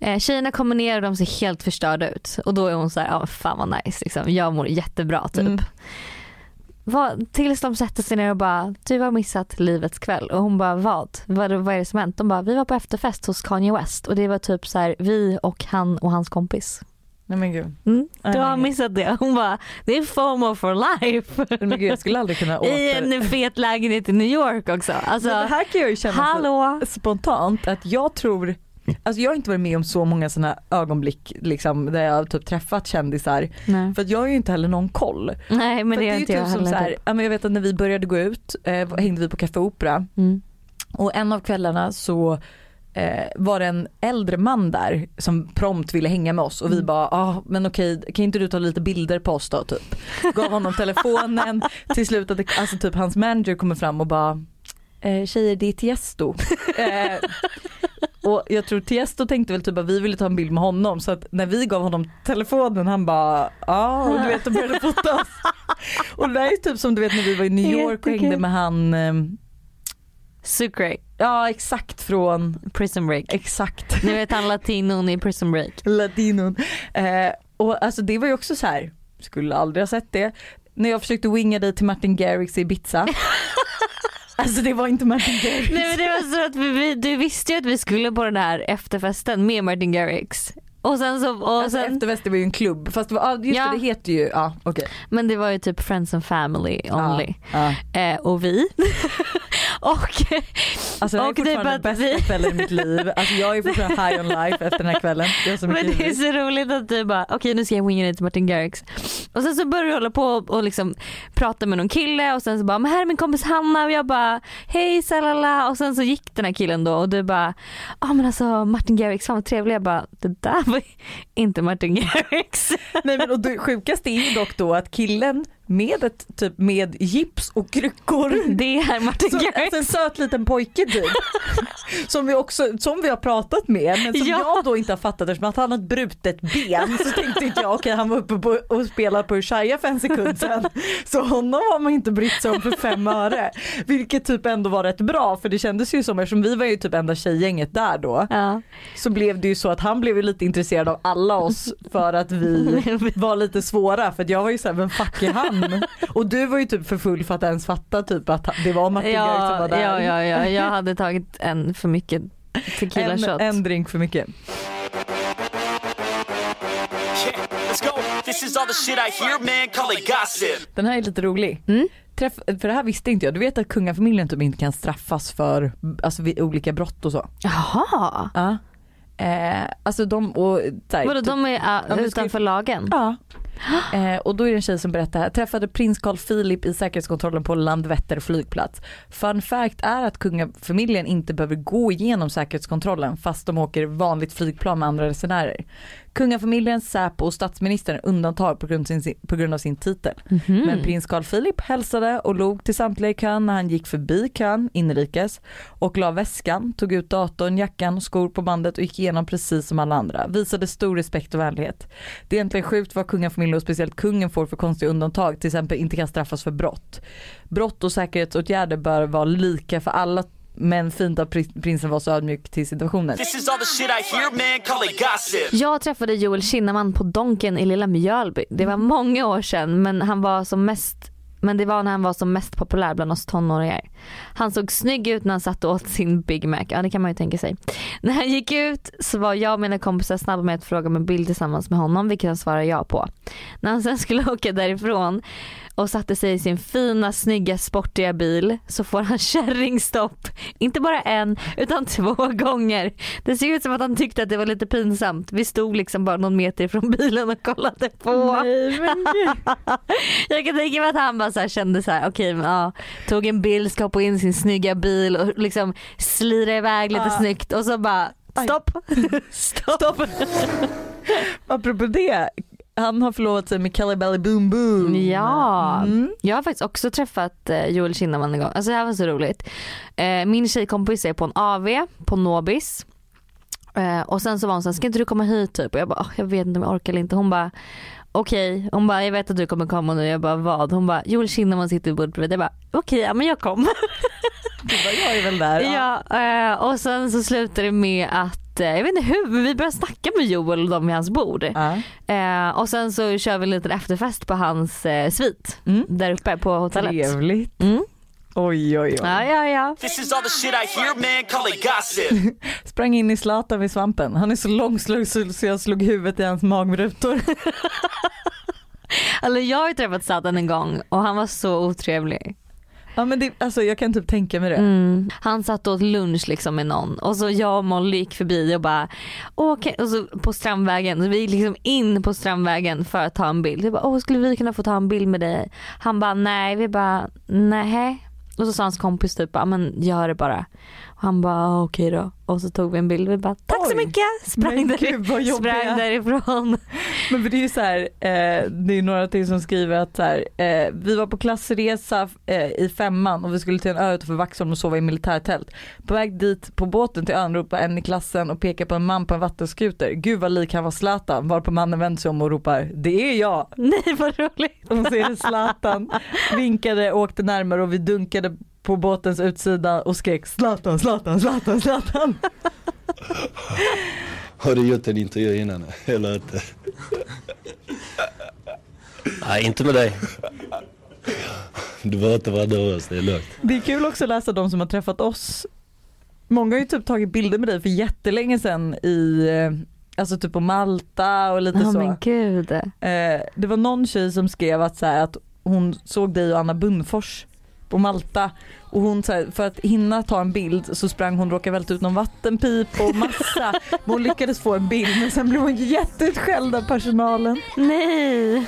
[0.00, 2.38] Eh, tjejerna kommer ner och de ser helt förstörda ut.
[2.44, 4.22] Och då är hon så här, ja fan vad nice liksom.
[4.26, 5.40] Jag mår jättebra typ.
[5.46, 5.58] Mm.
[6.84, 10.30] Vad, tills de sätter sig ner och bara, du har missat livets kväll.
[10.30, 11.18] Och hon bara, vad?
[11.26, 12.16] Vad, vad är det som hänt?
[12.16, 14.06] De bara, vi var på efterfest hos Kanye West.
[14.06, 16.80] Och det var typ så här, vi och han och hans kompis.
[17.26, 17.74] Nej men gud.
[17.86, 18.08] Mm.
[18.22, 19.16] Du har missat det.
[19.20, 21.46] Hon bara, det är FOMO for life.
[21.50, 22.72] Nej, men gud jag skulle aldrig kunna åter...
[22.72, 24.92] I en fet lägenhet i New York också.
[24.92, 26.80] Alltså, Men det här kan jag ju känna hallå.
[26.86, 28.54] spontant att jag tror
[29.02, 32.24] Alltså jag har inte varit med om så många sådana ögonblick liksom, där jag har
[32.24, 33.48] typ träffat kändisar.
[33.66, 33.94] Nej.
[33.94, 35.32] För att jag har ju inte heller någon koll.
[35.50, 36.78] Nej men för det är inte jag typ som heller.
[36.78, 39.28] så här, ja, men jag vet att när vi började gå ut eh, hängde vi
[39.28, 40.42] på Café Opera Mm.
[40.92, 42.38] och en av kvällarna så
[42.92, 46.74] eh, var det en äldre man där som prompt ville hänga med oss och vi
[46.74, 46.86] Mm.
[46.86, 49.94] bara, ah, men okej kan inte du ta lite bilder på oss då typ.
[50.34, 51.62] Gav honom telefonen,
[51.94, 54.44] till slut att det, alltså typ hans manager kommer fram och bara
[55.00, 56.34] eh, tjejer det är Tiesto.
[56.78, 57.28] eh,
[58.22, 61.00] och jag tror Tiesto tänkte väl typ att vi ville ta en bild med honom
[61.00, 64.80] så att när vi gav honom telefonen han bara ja och du vet och började
[64.80, 65.28] fota oss.
[66.16, 68.36] Och det är typ som du vet när vi var i New York och hängde
[68.36, 69.14] med han eh,
[70.42, 73.24] Sucre, Ja exakt från, Prison Break.
[73.28, 74.02] exakt.
[74.04, 75.72] Ni vet han latinon i Prison Break.
[75.84, 76.56] latinon.
[76.94, 80.32] Eh, och alltså det var ju också så här, skulle aldrig ha sett det.
[80.74, 83.06] När jag försökte winga dig till Martin Garrix i Ibiza.
[84.40, 85.70] alltså det var inte Martin Garrix.
[85.70, 88.24] Nej men det var så att vi, vi, du visste ju att vi skulle på
[88.24, 90.52] den här efterfesten med Martin Garrix.
[90.82, 93.38] Och sen så, och Alltså sen, efterfest det var ju en klubb fast det var,
[93.44, 93.64] just Ja.
[93.64, 94.84] det, det heter ju, ja okej.
[95.10, 97.34] men det var ju typ friends and family only.
[97.52, 98.00] Ja, ja.
[98.00, 98.68] Eh, och vi.
[99.80, 99.98] och
[101.02, 103.10] Alltså det här är Och typ fortfarande att bästa vi- kvällen i mitt liv.
[103.16, 105.26] Alltså jag är fortfarande high on life efter den här kvällen.
[105.46, 107.86] Jag har så Men det är så roligt att du bara, okej nu ska jag
[107.86, 108.84] winga dig till Martin Garrix.
[109.32, 110.94] Och sen så börjar du hålla på och liksom
[111.34, 113.90] prata med någon kille och sen så bara, men här är min kompis Hanna och
[113.90, 117.54] jag bara, hej salala och sen så gick den här killen då och du bara,
[118.00, 119.74] ja men alltså Martin Garrix, fan vad trevlig.
[119.74, 120.82] Jag bara, det där var
[121.34, 122.70] inte Martin Garrix.
[123.04, 126.96] Nej men och det sjukaste är ju dock då att killen med ett typ med
[127.00, 129.56] gips och kryckor Det är Martin Garrix.
[129.58, 131.04] alltså en söt liten pojke typ.
[132.08, 134.38] Som vi också, som vi har pratat med men som Ja.
[134.56, 137.60] jag då inte har fattat eftersom att han har ett brutet ben så tänkte inte
[137.60, 140.64] jag okej han var uppe på, och spelade på Ushuaia för en sekund sedan.
[141.04, 143.50] Så honom har man inte brytt sig om för fem öre.
[143.86, 146.76] Vilket typ ändå var rätt bra för det kändes ju som eftersom vi var ju
[146.76, 148.62] typ enda tjejgänget där då Ja.
[148.96, 152.12] så blev det ju så att han blev ju lite intresserad av alla oss för
[152.12, 152.82] att vi
[153.16, 155.59] var lite svåra för jag var ju såhär vem fuck är han?
[156.08, 158.90] Och du var ju typ för full för att ens fatta typ att det var
[158.90, 160.00] Martin Garrix som var Ja, där.
[160.00, 162.22] ja, ja, ja, jag hade tagit en för mycket
[162.78, 163.40] tequila en, shot.
[163.40, 164.26] en drink för mycket.
[170.74, 171.62] Den här är lite rolig.
[171.66, 171.88] Mm.
[172.16, 173.34] Träff, för det här visste inte jag.
[173.34, 177.28] Du vet att kungafamiljen typ inte kan straffas för alltså, vid olika brott och så.
[177.40, 178.30] Jaha.
[178.34, 178.58] Ja.
[179.24, 180.60] Eh, alltså de och
[180.92, 182.88] Vadå de är uh, utanför lagen?
[182.90, 183.16] Ja.
[183.92, 186.74] Eh, och då är det en tjej som berättar här, träffade prins Carl Philip i
[186.74, 188.80] säkerhetskontrollen på Landvetter flygplats.
[189.08, 194.78] Fun fact är att kungafamiljen inte behöver gå igenom säkerhetskontrollen fast de åker vanligt flygplan
[194.78, 195.64] med andra resenärer.
[196.12, 200.14] Kungafamiljen, Säpo och statsministern undantag på grund, sin, på grund av sin titel.
[200.28, 200.66] Mhm.
[200.66, 204.28] Men prins Carl Philip hälsade och log till samtliga i kön när han gick förbi
[204.34, 208.98] kön inrikes och la väskan, tog ut datorn, jackan och skor på bandet och gick
[208.98, 210.26] igenom precis som alla andra.
[210.28, 211.88] Visade stor respekt och vänlighet.
[212.28, 215.78] Det är egentligen sjukt vad kungafamiljen och speciellt kungen får för konstiga undantag, till exempel
[215.78, 217.00] inte kan straffas för brott.
[217.48, 220.24] Brott och säkerhetsåtgärder bör vara lika för alla
[220.60, 223.16] men fint att pri- prinsen var så ödmjuk till situationen.
[223.16, 225.58] This is all the shit I hear, man.
[225.60, 228.44] Jag träffade Joel Kinnaman på Donken i lilla Mjölby.
[228.50, 230.96] Det var många år sedan men han var som mest
[231.42, 233.80] men det var när han var som mest populär bland oss tonåringar.
[234.34, 236.64] Han såg snygg ut när han satt och åt sin Big Mac.
[236.68, 237.56] Ja det kan man ju tänka sig.
[238.02, 240.96] När han gick ut så var jag och mina kompisar snabba med att fråga om
[240.96, 243.06] en bild tillsammans med honom vilket han svarade ja på.
[243.60, 245.22] När han sen skulle åka därifrån
[245.80, 249.18] och satte sig i sin fina snygga sportiga bil så får han
[249.64, 250.28] kärringstopp.
[250.58, 252.92] Inte bara en utan två gånger.
[253.24, 255.32] Det ser ut som att han tyckte att det var lite pinsamt.
[255.32, 258.32] Vi stod liksom bara någon meter ifrån bilen och kollade på.
[258.42, 259.06] Nej, men.
[260.28, 262.72] Jag kan tänka mig att han bara så kände så här, okej men ja,
[263.08, 267.04] tog en bild, ska hoppa in i sin snygga bil och liksom slira iväg lite
[267.10, 267.18] Ja.
[267.18, 268.12] snyggt och så bara
[268.44, 268.70] stopp.
[269.30, 270.02] stopp.
[271.46, 272.30] Apropå det,
[272.80, 274.94] han har förlovat sig med Kelly Belly Boom Boom.
[274.96, 276.10] Ja, Mm.
[276.22, 278.50] jag har faktiskt också träffat eh, Joel Kinnaman en gång.
[278.54, 279.48] Alltså det här var så roligt.
[279.96, 281.68] Eh, Min tjejkompis är på en AV
[282.06, 282.86] på Nobis.
[283.74, 285.74] Eh, Och sen så var hon såhär, ska inte du komma hit typ?
[285.74, 287.16] Och jag bara, "Åh, jag vet inte om jag orkar eller inte.
[287.16, 287.50] Hon bara,
[288.12, 288.68] okej.
[288.72, 290.06] Hon bara, jag vet att du kommer komma nu.
[290.06, 290.72] Jag bara, vad?
[290.72, 292.32] Hon bara, Joel Kinnaman sitter i bordet bredvid.
[292.32, 293.68] Jag bara, okej, ja men jag kommer.
[294.62, 295.60] Du bara, jag är väl där.
[295.60, 296.02] Ja,
[296.52, 299.54] eh, och sen så slutar det med att, eh, jag vet inte hur, men vi
[299.54, 301.44] börjar snacka med Joel och de vid hans bord.
[301.54, 301.76] Ja.
[302.14, 305.84] Eh, och sen så kör vi en liten efterfest på hans eh, svit Mm.
[305.88, 306.90] där uppe på hotellet.
[306.90, 307.62] Trevligt.
[307.62, 307.84] Mm.
[308.34, 308.98] Oj oj oj.
[309.02, 309.76] Ja, ja, ja.
[309.80, 311.24] This is all the shit I hear, man.
[311.30, 312.36] Call it gossip.
[312.68, 314.16] Sprang in i Zlatan vid svampen.
[314.16, 317.20] Han är så långslug så så jag slog huvudet i hans magrutor.
[319.22, 322.36] Alltså, jag har ju träffat Zlatan en gång och han var så otrevlig.
[322.94, 324.56] Ja men det, alltså jag kan typ tänka mig det.
[324.56, 325.10] Mm.
[325.20, 328.56] Han satt och åt lunch liksom med någon och så jag och Molly gick förbi
[328.56, 328.88] och bara
[329.34, 333.26] okej och så på Strandvägen, så vi gick liksom in på Strandvägen för att ta
[333.26, 333.64] en bild.
[333.64, 335.50] Jag bara, Åh, skulle vi kunna få ta en bild med dig?
[335.78, 338.06] Han bara nej, vi bara nej.
[338.38, 340.46] Och så sa hans kompis typ, men gör det bara.
[341.02, 342.12] Han bara ah, okej då.
[342.26, 343.86] Och så tog vi en bild och vi bara tack så Oj.
[343.86, 344.30] mycket.
[344.30, 346.56] Sprang, där, gud, sprang därifrån.
[347.10, 349.96] Men för det är ju så här, eh, det är några till som skriver att
[349.96, 353.76] så här, eh, vi var på klassresa eh, i femman och vi skulle till en
[353.76, 355.50] ö utanför Vaxholm och sova i militärtält.
[355.86, 358.84] På väg dit på båten till ön ropar en i klassen och pekar på en
[358.84, 359.92] man på en vattenskuter.
[359.92, 363.14] Gud vad lik han var Zlatan varpå mannen vänder sig om och ropar det är
[363.14, 363.46] jag.
[363.56, 364.70] Nej vad roligt.
[364.70, 365.90] Och så är det Zlatan,
[366.36, 372.18] vinkade, åkte närmare och vi dunkade på båtens utsida och skrek Zlatan, Zlatan, Zlatan, Zlatan.
[374.36, 376.40] Har du gjort en intervju innan eller inte?
[379.28, 379.96] Nej, inte med dig.
[381.82, 383.24] Du behöver inte vara nervös, det är lugnt.
[383.42, 385.46] Det är kul också att läsa de som har träffat oss.
[386.28, 389.52] Många har ju typ tagit bilder med dig för jättelänge sedan i, eh,
[390.00, 391.78] alltså typ på Malta och lite Ja så.
[391.78, 392.52] men gud.
[392.52, 392.60] Eh,
[393.34, 396.54] det var någon tjej som skrev att, så här, att hon såg dig och Anna
[396.54, 397.26] Bunnfors
[397.70, 398.30] på Malta
[398.60, 401.52] och hon så här, för att hinna ta en bild så sprang hon och råkade
[401.52, 405.42] välta ut någon vattenpipa och massa men hon lyckades få en bild men sen blev
[405.42, 407.40] hon jätteutskälld av personalen.
[407.56, 408.46] Nej.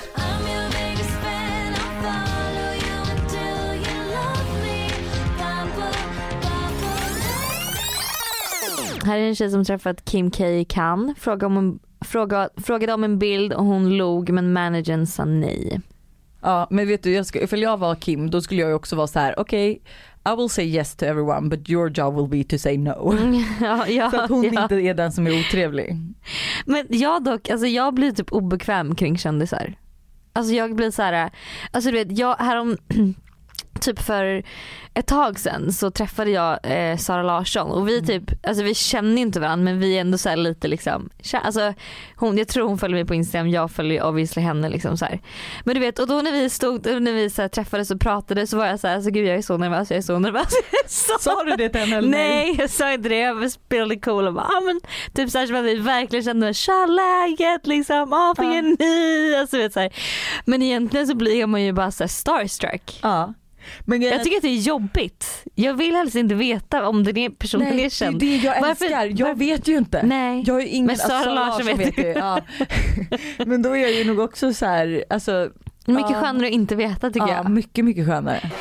[9.05, 11.19] Här är en tjej som träffat Kim K i Cannes.
[11.19, 15.81] Frågade om, en, fråga, frågade om en bild och hon log men managern sa nej.
[16.43, 18.97] Ja men vet du, jag ska, ifall jag var Kim då skulle jag ju också
[18.97, 19.83] vara så här: okej
[20.25, 23.15] I will say yes to everyone but your job will be to say no.
[23.61, 24.63] ja, ja, Så att hon ja.
[24.63, 25.97] inte är den som är otrevlig.
[26.67, 29.75] Men jag dock, alltså jag blir typ obekväm kring kändisar.
[30.33, 31.31] Alltså jag blir så här,
[31.71, 32.77] alltså du vet jag härom
[33.81, 34.43] Typ för
[34.95, 39.23] ett tag sedan så träffade jag eh, Sara Larsson och vi typ, alltså vi känner
[39.23, 41.75] inte varandra men vi är ändå så här lite liksom, alltså
[42.17, 45.21] hon, jag tror hon följer mig på Instagram, jag följer obviously henne liksom så här.
[45.65, 48.47] Men du vet och då när vi stod, när vi så här, träffades och pratade
[48.47, 50.53] så var jag så här, alltså gud jag är så nervös, jag är så nervös.
[50.87, 54.27] Så Sa du det till henne eller Nej jag sa inte det, jag spelade cool
[54.27, 54.81] och bara ah, men
[55.15, 59.37] typ såhär som att vi verkligen kände tja läget liksom, ah vad gör ni?
[59.37, 59.93] Alltså, vet, så här.
[60.45, 62.99] Men egentligen så blir man ju bara så här starstruck.
[63.03, 63.35] Ja.
[63.81, 65.45] Men grejen- Jag tycker att det är jobbigt.
[65.55, 68.19] Jag vill helst inte veta om den är personen Nej, är känd.
[68.21, 69.27] det är det jag Varför- älskar.
[69.27, 70.03] Jag vet ju inte.
[70.03, 70.45] Nej.
[70.47, 72.03] Jag ju ingen, Men Sara alltså, Larsson vet ju.
[72.03, 72.09] ju.
[72.09, 72.41] Ja.
[73.47, 75.51] Men då är jag ju nog också så här, alltså
[75.87, 76.21] Mycket ja.
[76.21, 77.51] skönare att inte veta tycker ja, jag.
[77.51, 78.41] mycket mycket skönare.
[78.43, 78.53] Yeah.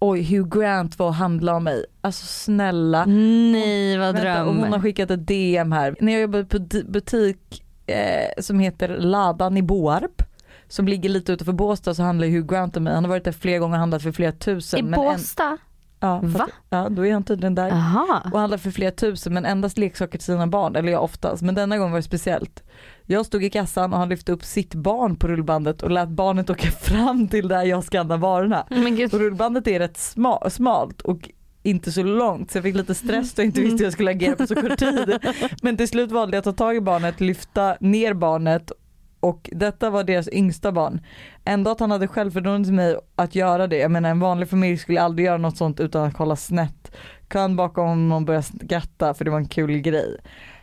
[0.00, 1.84] Oj Hugh Grant var och handla om mig.
[2.00, 3.04] Alltså snälla.
[3.06, 4.46] Nej vad Vänta, dröm.
[4.46, 5.96] hon har skickat ett DM här.
[6.00, 10.22] När jag jobbade på butik eh, som heter Ladan i Boarp
[10.68, 12.94] som ligger lite utanför Båstad så handlar Hugh Grant om mig.
[12.94, 14.80] Han har varit där flera gånger och handlat för flera tusen.
[14.80, 15.56] I men en- Båstad?
[16.00, 16.48] Ja, Va?
[16.70, 17.68] ja, då är han tydligen där.
[17.68, 18.22] Jaha.
[18.32, 21.42] Och handlar för flera tusen men endast leksaker till sina barn, eller ja oftast.
[21.42, 22.62] Men denna gång var det speciellt.
[23.06, 26.50] Jag stod i kassan och han lyfte upp sitt barn på rullbandet och lät barnet
[26.50, 28.66] åka fram till där jag skannade varorna.
[28.70, 29.14] Men gud.
[29.14, 31.30] Och rullbandet är rätt sma- smalt och
[31.62, 34.36] inte så långt så jag fick lite stress och inte visste hur jag skulle agera
[34.36, 35.18] på så kort tid.
[35.62, 38.72] Men till slut valde jag att ta tag i barnet, lyfta ner barnet
[39.20, 41.00] och detta var deras yngsta barn.
[41.44, 43.76] Ändå att han hade självförtroende till mig att göra det.
[43.76, 46.92] Jag menar en vanlig familj skulle aldrig göra något sånt utan att kolla snett.
[47.32, 50.16] Kön bakom honom började skratta för det var en kul grej.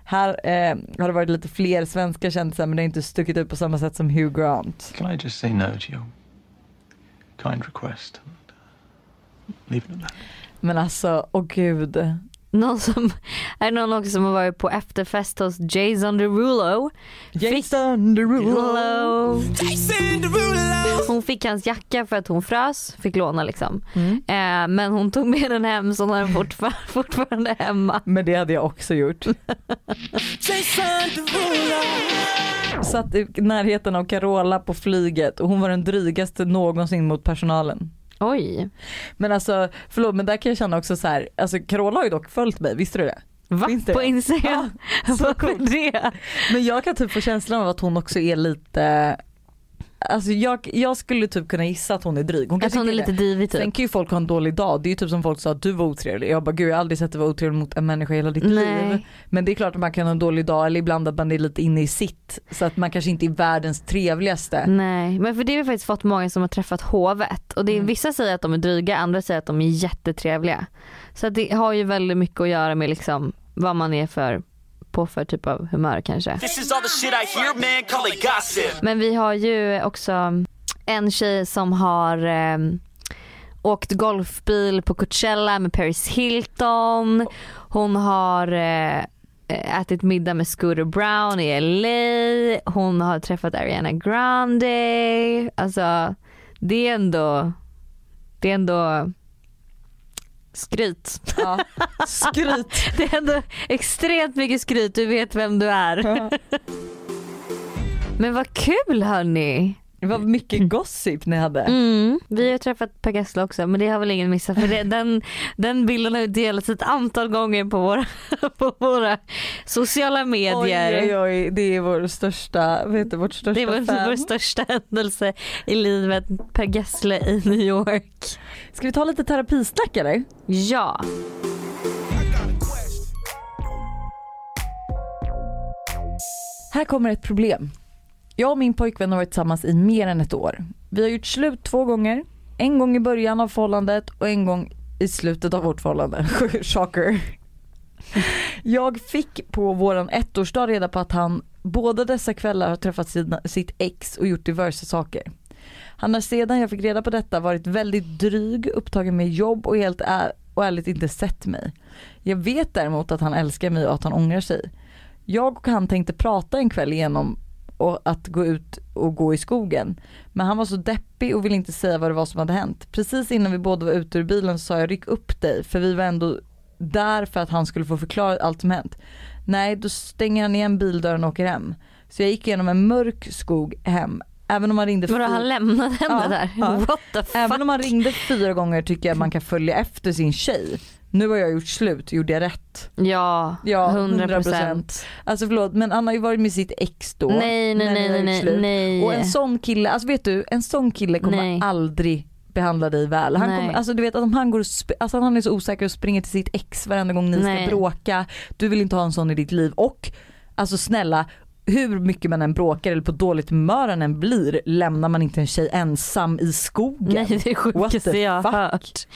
[0.04, 3.50] Här eh, har det varit lite fler svenska kändisar men det har inte stuckit ut
[3.50, 4.94] på samma sätt som Hugh Grant.
[4.98, 6.06] Can I just say no to your
[7.44, 8.36] kind request and
[9.68, 10.14] leave it at that?
[10.60, 11.98] Men alltså, åh gud.
[12.52, 13.12] Någon som,
[13.60, 16.90] är det någon också som har varit på efterfest hos Jason Derulo?
[17.32, 19.42] Jason Derulo.
[21.08, 23.82] Hon fick hans jacka för att hon frös, fick låna liksom.
[23.96, 24.14] Mm.
[24.14, 28.02] Eh, men hon tog med den hem så hon har den fortfar- fortfarande hemma.
[28.06, 29.26] Men det hade jag också gjort.
[32.84, 37.92] Satt i närheten av Carola på flyget och hon var den drygaste någonsin mot personalen.
[38.20, 38.70] Oj.
[39.18, 42.10] Men alltså förlåt men där kan jag känna också så här, alltså Carola har ju
[42.10, 43.22] dock följt mig, visste du det?
[43.48, 43.68] Va?
[43.86, 44.02] Det På?
[44.02, 44.70] Instagram?
[45.08, 45.72] Ja, så Varför coolt.
[45.72, 46.12] det?
[46.54, 49.18] Men jag kan typ få känslan av att hon också är lite
[50.02, 52.52] Alltså jag, jag skulle typ kunna gissa att hon är dryg.
[52.52, 53.74] Hon hon är lite divig Sen typ.
[53.76, 54.82] kan ju folk ha en dålig dag.
[54.84, 56.30] Det är ju typ som folk sa att du var otrevlig.
[56.30, 58.32] Jag bara gud jag har aldrig sett dig vara otrevlig mot en människa i hela
[58.32, 58.90] ditt Nej.
[58.90, 59.06] liv.
[59.26, 61.32] Men det är klart att man kan ha en dålig dag eller ibland att man
[61.32, 62.40] är lite inne i sitt.
[62.52, 64.66] Så att man kanske inte är världens trevligaste.
[64.68, 67.72] Nej men för det har vi faktiskt fått många som har träffat hovet och det
[67.72, 67.88] är, Mm.
[67.88, 70.66] vissa säger att de är dryga, andra säger att de är jättetrevliga.
[71.14, 74.42] Så att det har ju väldigt mycket att göra med liksom vad man är för
[75.00, 76.32] på för typ av humör kanske.
[76.32, 77.62] Hear, man.
[78.82, 80.12] Men vi har ju också
[80.86, 82.58] en tjej som har eh,
[83.62, 87.28] åkt golfbil på Coachella med Paris Hilton.
[87.70, 89.06] Hon har eh,
[89.82, 92.72] ätit middag med Scooter Brown i LA.
[92.72, 95.52] Hon har träffat Ariana Grande.
[95.56, 96.16] Alltså
[96.60, 97.52] det är ändå,
[98.40, 99.12] det är ändå
[100.54, 101.22] skryt.
[101.38, 101.60] Ja.
[102.08, 102.68] Skryt.
[102.98, 106.30] Det är ändå extremt mycket skryt, du vet vem du är.
[108.20, 109.76] Men vad kul hörni.
[110.00, 111.62] Det var mycket gossip ni hade.
[111.62, 112.20] Mm.
[112.28, 115.22] Vi har träffat Per Gessle också men det har väl ingen missat för det, den,
[115.58, 118.06] den bilden har delats ett antal gånger på våra,
[118.58, 119.18] på våra
[119.66, 121.02] sociala medier.
[121.02, 124.10] Oj, oj, oj, det är vår största, vet du, vårt största Det var fan.
[124.10, 125.34] vår största händelse
[125.66, 128.40] i livet, Per Gessle i New York.
[128.74, 130.24] Ska vi ta lite terapisnack eller?
[130.46, 131.02] Ja.
[136.74, 137.72] Här kommer ett problem.
[138.40, 140.66] Jag och min pojkvän har varit tillsammans i mer än ett år.
[140.90, 142.24] Vi har gjort slut två gånger.
[142.58, 146.28] En gång i början av förhållandet och en gång i slutet av vårt förhållande.
[146.62, 147.22] Shocker.
[148.64, 153.42] Jag fick på våran ettårsdag reda på att han båda dessa kvällar har träffat sina,
[153.46, 155.32] sitt ex och gjort diverse saker.
[155.98, 159.78] Han har sedan jag fick reda på detta varit väldigt dryg, upptagen med jobb och
[159.78, 161.74] helt är, och ärligt inte sett mig.
[162.24, 164.72] Jag vet däremot att han älskar mig och att han ångrar sig.
[165.26, 167.40] Jag och han tänkte prata en kväll igenom
[167.80, 170.00] och att gå ut och gå i skogen.
[170.34, 172.92] Men han var så deppig och ville inte säga vad det var som hade hänt.
[172.92, 175.80] Precis innan vi båda var ute ur bilen så sa jag ryck upp dig för
[175.80, 176.40] vi var ändå
[176.78, 178.98] där för att han skulle få förklara allt som hänt.
[179.46, 181.76] Nej, då stänger han igen bildörren och åker hem.
[182.10, 184.22] Så jag gick igenom en mörk skog hem.
[184.48, 186.50] Även om han ringde Vadå han lämnade henne Ja, där?
[186.58, 186.78] ja.
[186.78, 187.36] What the fuck?
[187.36, 190.80] Även om han ringde fyra gånger tycker jag man kan följa efter sin tjej.
[191.12, 192.90] Nu har jag gjort slut, gjorde jag rätt?
[192.96, 194.34] Ja, Ja, 100 100%.
[194.34, 195.06] procent.
[195.24, 197.28] Alltså förlåt men han har ju varit med sitt ex då.
[197.28, 199.04] Nej, nej, nej, nej, nej.
[199.04, 201.60] Och en sån kille, alltså vet du, en sån kille kommer Nej.
[201.64, 203.36] aldrig behandla dig väl.
[203.36, 204.64] Han, kommer, alltså du vet att om han går
[205.00, 207.68] alltså han är så osäker och springer till sitt ex varenda gång ni Nej.
[207.68, 208.26] ska bråka.
[208.58, 210.12] Du vill inte ha en sån i ditt liv och
[210.56, 211.26] alltså snälla
[211.66, 215.42] hur mycket man än bråkar eller på dåligt humör han än blir lämnar man inte
[215.42, 217.14] en tjej ensam i skogen.
[217.14, 219.08] Nej det är sjukaste jag har hört.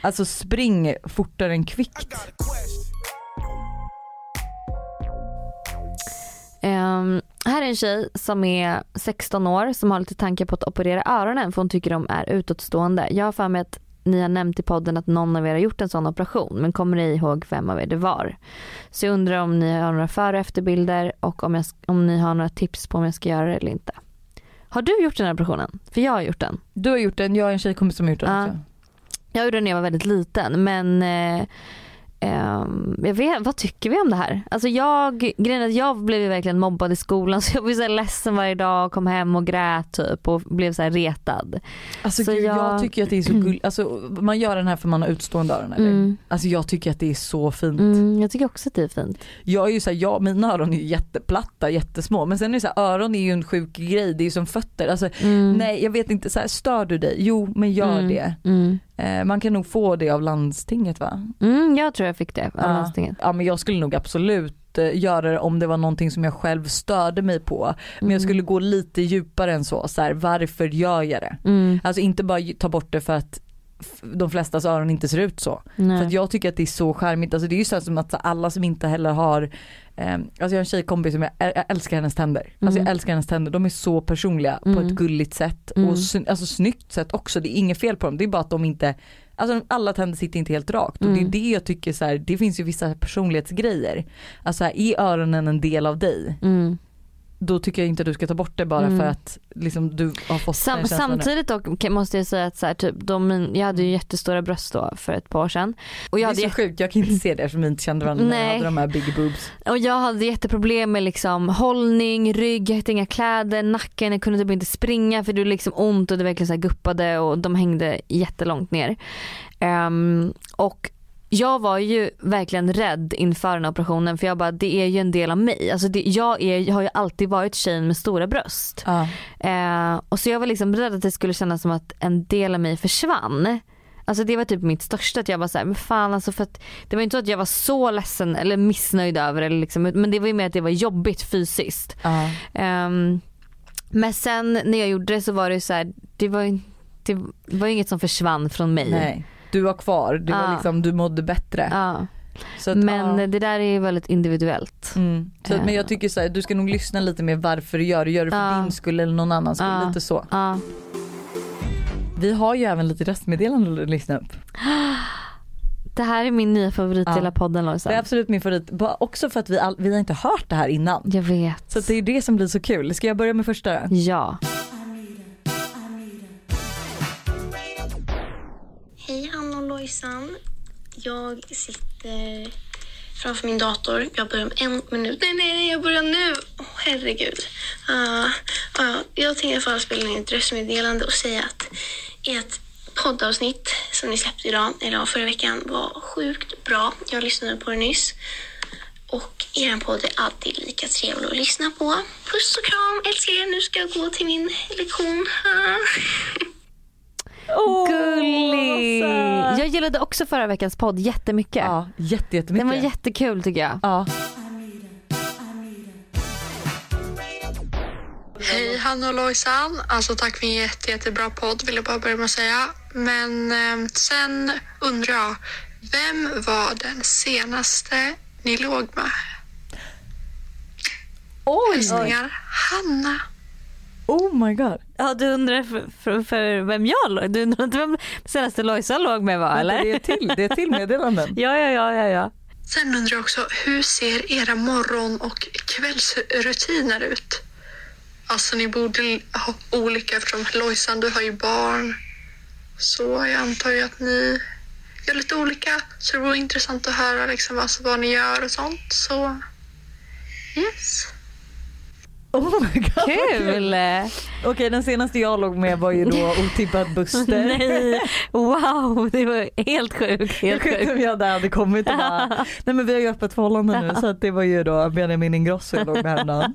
[0.00, 2.16] Alltså spring fortare än kvickt.
[6.62, 10.64] Ehm, här är en tjej som är 16 år som har lite tankar på att
[10.64, 13.08] operera öronen för hon tycker de är utåtstående.
[13.10, 15.58] Jag har för mig att ni har nämnt i podden att någon av er har
[15.58, 18.36] gjort en sån operation men kommer ni ihåg vem av er det var?
[18.90, 22.18] Så jag undrar om ni har några före och efterbilder och om, jag, om ni
[22.18, 23.92] har några tips på om jag ska göra det eller inte.
[24.68, 25.78] Har du gjort den här operationen?
[25.92, 26.60] För jag har gjort den.
[26.72, 28.44] Du har gjort den, jag har en tjejkompis som har gjort den Ja.
[28.46, 28.58] också.
[29.32, 31.46] Jag gjorde den när jag var väldigt liten men eh,
[32.20, 34.42] ehm, jag vet, vad tycker vi om det här?
[34.50, 37.88] Alltså jag, grejen att jag blev verkligen mobbad i skolan så jag ju så här
[37.88, 41.60] ledsen varje dag, kom hem och grät typ och blev så här retad.
[42.02, 42.56] Alltså Så gud, jag...
[42.56, 45.08] jag- tycker att det är så gulligt, alltså man gör den här för man har
[45.08, 45.86] utstående öron eller?
[45.90, 46.16] Mm.
[46.28, 47.80] Alltså jag tycker att det är så fint.
[47.80, 49.24] Mm, jag tycker också att det är fint.
[49.42, 52.60] Jag är ju såhär, ja mina öron är ju jätteplatta, jättesmå men sen är det
[52.60, 54.88] så här, öron är ju en sjuk grej, det är ju som fötter.
[54.88, 55.52] Alltså, Mm.
[55.52, 57.14] Nej jag vet inte, så här, stör du dig?
[57.18, 58.08] Jo men gör Mm.
[58.08, 58.34] det.
[58.98, 59.18] Mm.
[59.20, 61.22] Eh, man kan nog få det av landstinget va?
[61.40, 62.62] Mm, jag tror jag fick det av Ja.
[62.62, 63.16] landstinget.
[63.20, 66.34] Ja men jag skulle nog absolut eh, göra det om det var någonting som jag
[66.34, 67.74] själv störde mig på.
[68.00, 68.12] Men Mm.
[68.12, 71.36] jag skulle gå lite djupare än så, så här, varför gör jag det?
[71.44, 71.80] Mm.
[71.84, 73.40] Alltså inte bara ta bort det för att
[74.02, 75.62] de flestas öron inte ser ut så.
[75.76, 75.98] Nej.
[76.04, 78.14] För jag tycker att det är så charmigt, alltså det är ju så som att
[78.26, 79.42] alla som inte heller har,
[79.96, 82.42] eh, alltså jag har en tjejkompis som jag, jag älskar hennes tänder.
[82.60, 82.86] Alltså Mm.
[82.86, 84.86] jag älskar hennes tänder, de är så personliga på Mm.
[84.86, 85.88] ett gulligt sätt Mm.
[85.88, 87.40] och sn- alltså snyggt sätt också.
[87.40, 88.94] Det är inget fel på dem, det är bara att de inte,
[89.36, 91.30] alltså alla tänder sitter inte helt rakt och Mm.
[91.30, 94.04] det är det jag tycker så här, det finns ju vissa personlighetsgrejer.
[94.42, 96.38] Alltså här, är öronen en del av dig?
[97.40, 97.46] Mm.
[97.46, 98.98] Då tycker jag inte att du ska ta bort det bara Mm.
[98.98, 100.88] för att liksom, du har fått Sam, den nu.
[100.88, 104.72] samtidigt dock måste jag säga att så här, typ, de, jag hade ju jättestora bröst
[104.72, 105.74] då för ett par år sedan.
[106.10, 107.82] Och jag det är hade så sjukt, jag kan inte se det eftersom vi inte
[107.82, 108.52] kände varandra när jag Nej.
[108.52, 109.50] hade de här big boobs.
[109.66, 114.38] Och jag hade jätteproblem med liksom hållning, rygg, jag hade inga kläder, nacken, jag kunde
[114.38, 117.38] typ inte springa för det var liksom ont och det verkligen så här guppade och
[117.38, 118.96] de hängde jättelångt ner.
[119.60, 120.90] Ehm, och
[121.28, 124.98] jag var ju verkligen rädd inför den här operationen för jag bara det är ju
[124.98, 125.70] en del av mig.
[125.70, 128.84] Alltså det, jag, är, jag har ju alltid varit tjejen med stora bröst.
[128.86, 129.08] Ja.
[129.40, 132.54] Eh, och så jag var liksom rädd att det skulle kännas som att en del
[132.54, 133.60] av mig försvann.
[134.04, 136.60] Alltså det var typ mitt största att jag var såhär, men fan alltså för att
[136.88, 140.10] det var inte så att jag var så ledsen eller missnöjd över det liksom, men
[140.10, 141.96] det var ju mer att det var jobbigt fysiskt.
[142.02, 142.30] Ja.
[142.54, 143.20] Ehm,
[143.90, 146.58] men sen när jag gjorde det så var det ju så här, det var ju
[147.02, 148.90] det var inget som försvann från mig.
[148.90, 150.52] Nej, du var kvar, det var Ja.
[150.52, 151.68] liksom, du mådde bättre.
[151.72, 152.06] Ja.
[152.58, 153.26] Så att, Men ja.
[153.26, 154.92] det där är ju väldigt individuellt.
[154.96, 155.30] Mm.
[155.46, 155.74] Så att, men Ja.
[155.74, 158.10] jag tycker så här, du ska nog lyssna lite mer varför du gör det.
[158.10, 159.86] Gör det för din skull eller någon annans skull.
[159.88, 160.24] Lite så.
[162.20, 164.32] Vi har ju även lite röstmeddelanden att lyssna upp.
[165.96, 167.14] Det här är min nya favorit i Ja.
[167.14, 167.92] hela podden Det är Lojsan.
[167.94, 168.70] absolut min favorit.
[169.00, 171.02] Också för att vi, all, vi har inte hört det här innan.
[171.04, 171.70] Jag vet.
[171.70, 172.94] Så det är det som blir så kul.
[172.94, 173.88] Ska jag börja med första?
[173.90, 174.38] Ja.
[179.88, 180.36] Hejsan.
[180.96, 182.50] Jag sitter
[183.22, 184.08] framför min dator.
[184.14, 185.18] Jag börjar om en minut.
[185.20, 186.34] Nej, nej, nej, jag börjar nu.
[186.58, 187.38] Åh, herregud.
[187.90, 188.24] Uh,
[188.80, 191.66] uh, jag tänkte i alla fall spela in ett röstmeddelande och säga att
[192.22, 192.60] ert
[192.94, 196.92] poddavsnitt som ni släppte idag, eller förra veckan, var sjukt bra.
[197.10, 198.14] Jag lyssnade på det nyss.
[199.06, 202.02] Och er podd är alltid lika trevlig att lyssna på.
[202.24, 203.46] Puss och kram, älskar er.
[203.46, 205.26] Nu ska jag gå till min lektion.
[205.44, 206.44] Ah.
[207.56, 209.02] Åh, Gullig!
[209.60, 211.56] Jag gillade också förra veckans podd jättemycket.
[211.66, 212.68] Ja, jätte, jättemycket.
[212.68, 213.78] Den var jättekul tycker jag.
[213.82, 214.06] Ja.
[218.40, 219.80] Hej Hanna och Lojsan.
[219.88, 222.68] Alltså tack för en jätte, jättebra podd vill jag bara börja med att säga.
[222.94, 225.34] Men eh, sen undrar jag,
[225.92, 229.10] vem var den senaste ni låg med?
[231.44, 231.74] Oj!
[231.76, 232.40] Hälsningar
[232.70, 233.20] Hanna.
[234.06, 234.78] Oh my god.
[235.00, 237.30] Ja du undrar för, för, för vem jag låg?
[237.30, 239.84] Du undrar inte vem senaste Lojsan låg med var eller?
[239.84, 241.28] Det är till, det är till meddelanden.
[241.36, 242.32] ja, ja, ja, ja, ja.
[242.66, 247.42] Sen undrar jag också, hur ser era morgon och kvällsrutiner ut?
[248.26, 251.94] Alltså ni borde ha olika eftersom Lojsan du har ju barn.
[252.78, 254.40] Så jag antar ju att ni
[255.06, 255.80] gör lite olika.
[255.98, 258.92] Så det vore intressant att höra liksom alltså vad ni gör och sånt.
[258.92, 259.40] Så
[260.56, 261.06] yes.
[262.32, 263.74] Oh my god Kul!
[264.44, 267.58] Okej den senaste jag låg med var ju då otippad Buster.
[267.58, 268.00] Nej,
[268.32, 270.32] wow det var helt sjukt.
[270.32, 271.04] Helt Jag inte om sjukt.
[271.04, 272.26] jag där hade kommit och bara,
[272.64, 275.34] nej men vi har ju öppet förhållande nu så att det var ju då Benjamin
[275.34, 276.54] Ingrosso jag låg med häromdagen.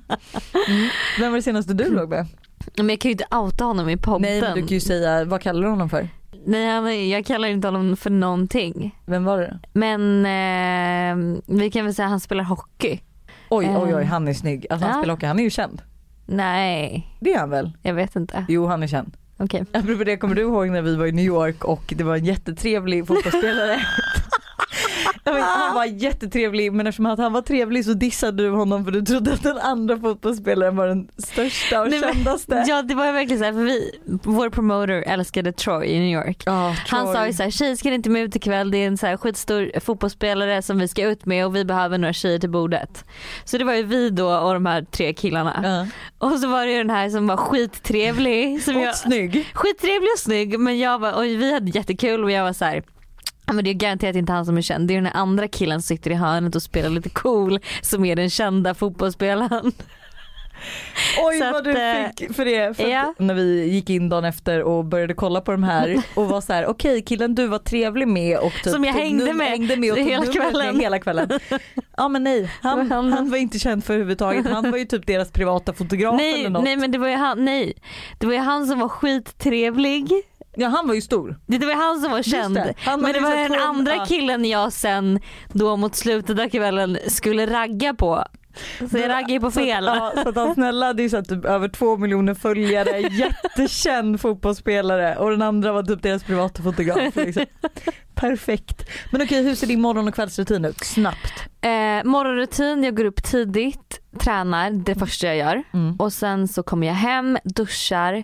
[0.67, 0.89] Mm.
[1.19, 2.25] Vem var det senaste du låg med?
[2.77, 4.21] Men jag kan ju inte outa honom i podden.
[4.21, 6.09] Nej men du kan ju säga, vad kallar du honom för?
[6.45, 8.99] Nej jag kallar inte honom för någonting.
[9.05, 9.59] Vem var det?
[9.73, 12.99] Men eh, vi kan väl säga att han spelar hockey.
[13.55, 14.07] Oj oj oj Eh.
[14.07, 14.65] han är snygg.
[14.69, 15.01] Alltså han Ja.
[15.01, 15.81] spelar hockey, han är ju känd.
[16.25, 17.71] Nej, Det är han väl?
[17.81, 18.45] jag vet inte.
[18.49, 19.17] Jo han är känd.
[19.37, 19.65] Okej.
[19.73, 22.25] Apropå det, kommer du ihåg när vi var i New York och det var en
[22.25, 23.79] jättetrevlig fotbollsspelare?
[25.25, 29.01] Men han var jättetrevlig men eftersom han var trevlig så dissade du honom för du
[29.01, 32.63] trodde att den andra fotbollsspelaren var den största och Nej, men- kändaste.
[32.67, 33.91] Ja det var verkligen såhär för vi,
[34.23, 36.43] vår promoter älskade Troy i New York.
[36.45, 37.13] Han Troy.
[37.13, 39.79] sa ju såhär, tjejer ska inte med ut ikväll, det är en så här skitstor
[39.79, 43.05] fotbollsspelare som vi ska ut med och vi behöver några tjejer till bordet.
[43.45, 45.59] Så det var ju vi då och de här tre killarna.
[45.63, 46.27] Ja.
[46.27, 48.63] Och så var det ju den här som var skittrevlig.
[48.63, 49.47] Som Och jag, snygg.
[49.53, 52.83] skittrevlig och snygg men jag var, och vi hade jättekul och jag var så här.
[53.45, 54.87] Men det är garanterat inte han som är känd.
[54.87, 58.15] Det är den andra killen som sitter i hörnet och spelar lite cool som är
[58.15, 59.71] den kända fotbollsspelaren.
[61.23, 62.77] Oj Så vad att, du eh, fick för det.
[62.77, 63.13] För ja.
[63.17, 66.53] När vi gick in dagen efter och började kolla på de här och var så
[66.53, 69.75] här: okej killen du var trevlig med och typ Som jag hängde num- med hängde
[69.77, 70.75] med och tog hela kvällen.
[70.75, 71.29] Med hela kvällen.
[71.97, 73.13] Ja men nej, han, han.
[73.13, 74.45] han var inte känd för överhuvudtaget.
[74.49, 76.63] Han var ju typ deras privata fotograf Nej, eller något.
[76.63, 77.73] nej men det var ju han, nej.
[78.17, 80.11] Det var ju han som var skittrevlig.
[80.55, 81.39] Ja han var ju stor.
[81.45, 82.55] Det det var han som var känd.
[82.55, 82.73] det.
[82.85, 84.05] Men det var så den andra ja.
[84.05, 88.23] killen jag sen då mot slutet av kvällen skulle ragga på.
[88.91, 89.85] Så jag raggade ju på fel.
[89.85, 92.99] Så att, ja, så att han snälla hade ju så typ över två miljoner följare,
[93.11, 97.15] jättekänd fotbollsspelare och den andra var typ deras privata fotograf.
[97.15, 97.45] Liksom.
[98.15, 98.89] Perfekt.
[99.11, 100.83] Men okej hur ser din morgon och kvällsrutin ut?
[100.83, 101.33] Snabbt.
[101.61, 105.63] Eh, morgonrutin, jag går upp tidigt, tränar det första jag gör.
[105.73, 105.95] Mm.
[105.95, 108.23] Och sen så kommer jag hem, duschar,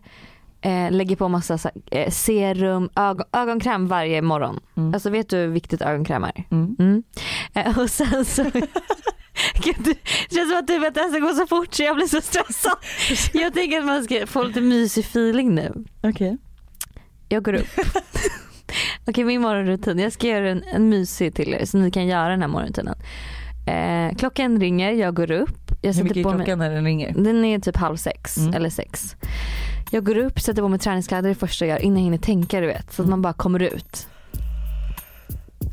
[0.62, 4.60] eh, lägger på massa så, eh, serum, ögon, ögonkräm varje morgon.
[4.78, 4.94] Mm.
[4.94, 6.44] Alltså vet du hur viktigt ögonkräm är?
[6.52, 6.76] Mm.
[6.80, 7.04] Mm.
[7.54, 8.44] Eh, och sen så
[9.64, 11.84] Gud, det känns som att du vet att det här ska gå så fort så
[11.84, 12.78] jag blir så stressad.
[13.34, 15.84] Jag tänker att man ska få lite mysig feeling nu.
[16.04, 16.38] Okej.
[17.30, 17.68] Jag går upp.
[19.08, 22.30] Okej min morgonrutin, jag ska göra en, en mysig till er så ni kan göra
[22.30, 22.96] den här morgonrutinen.
[23.68, 25.72] Eh, klockan ringer, jag går upp.
[25.82, 27.14] Jag Hur mycket är på mig- klockan när den ringer?
[27.14, 28.54] Den är typ halv sex Mm.
[28.54, 29.16] eller sex.
[29.92, 32.62] Jag går upp, sätter på mig träningskläder det första jag gör innan jag hinner tänka
[32.62, 32.94] du vet.
[32.94, 34.08] Så att man bara kommer ut.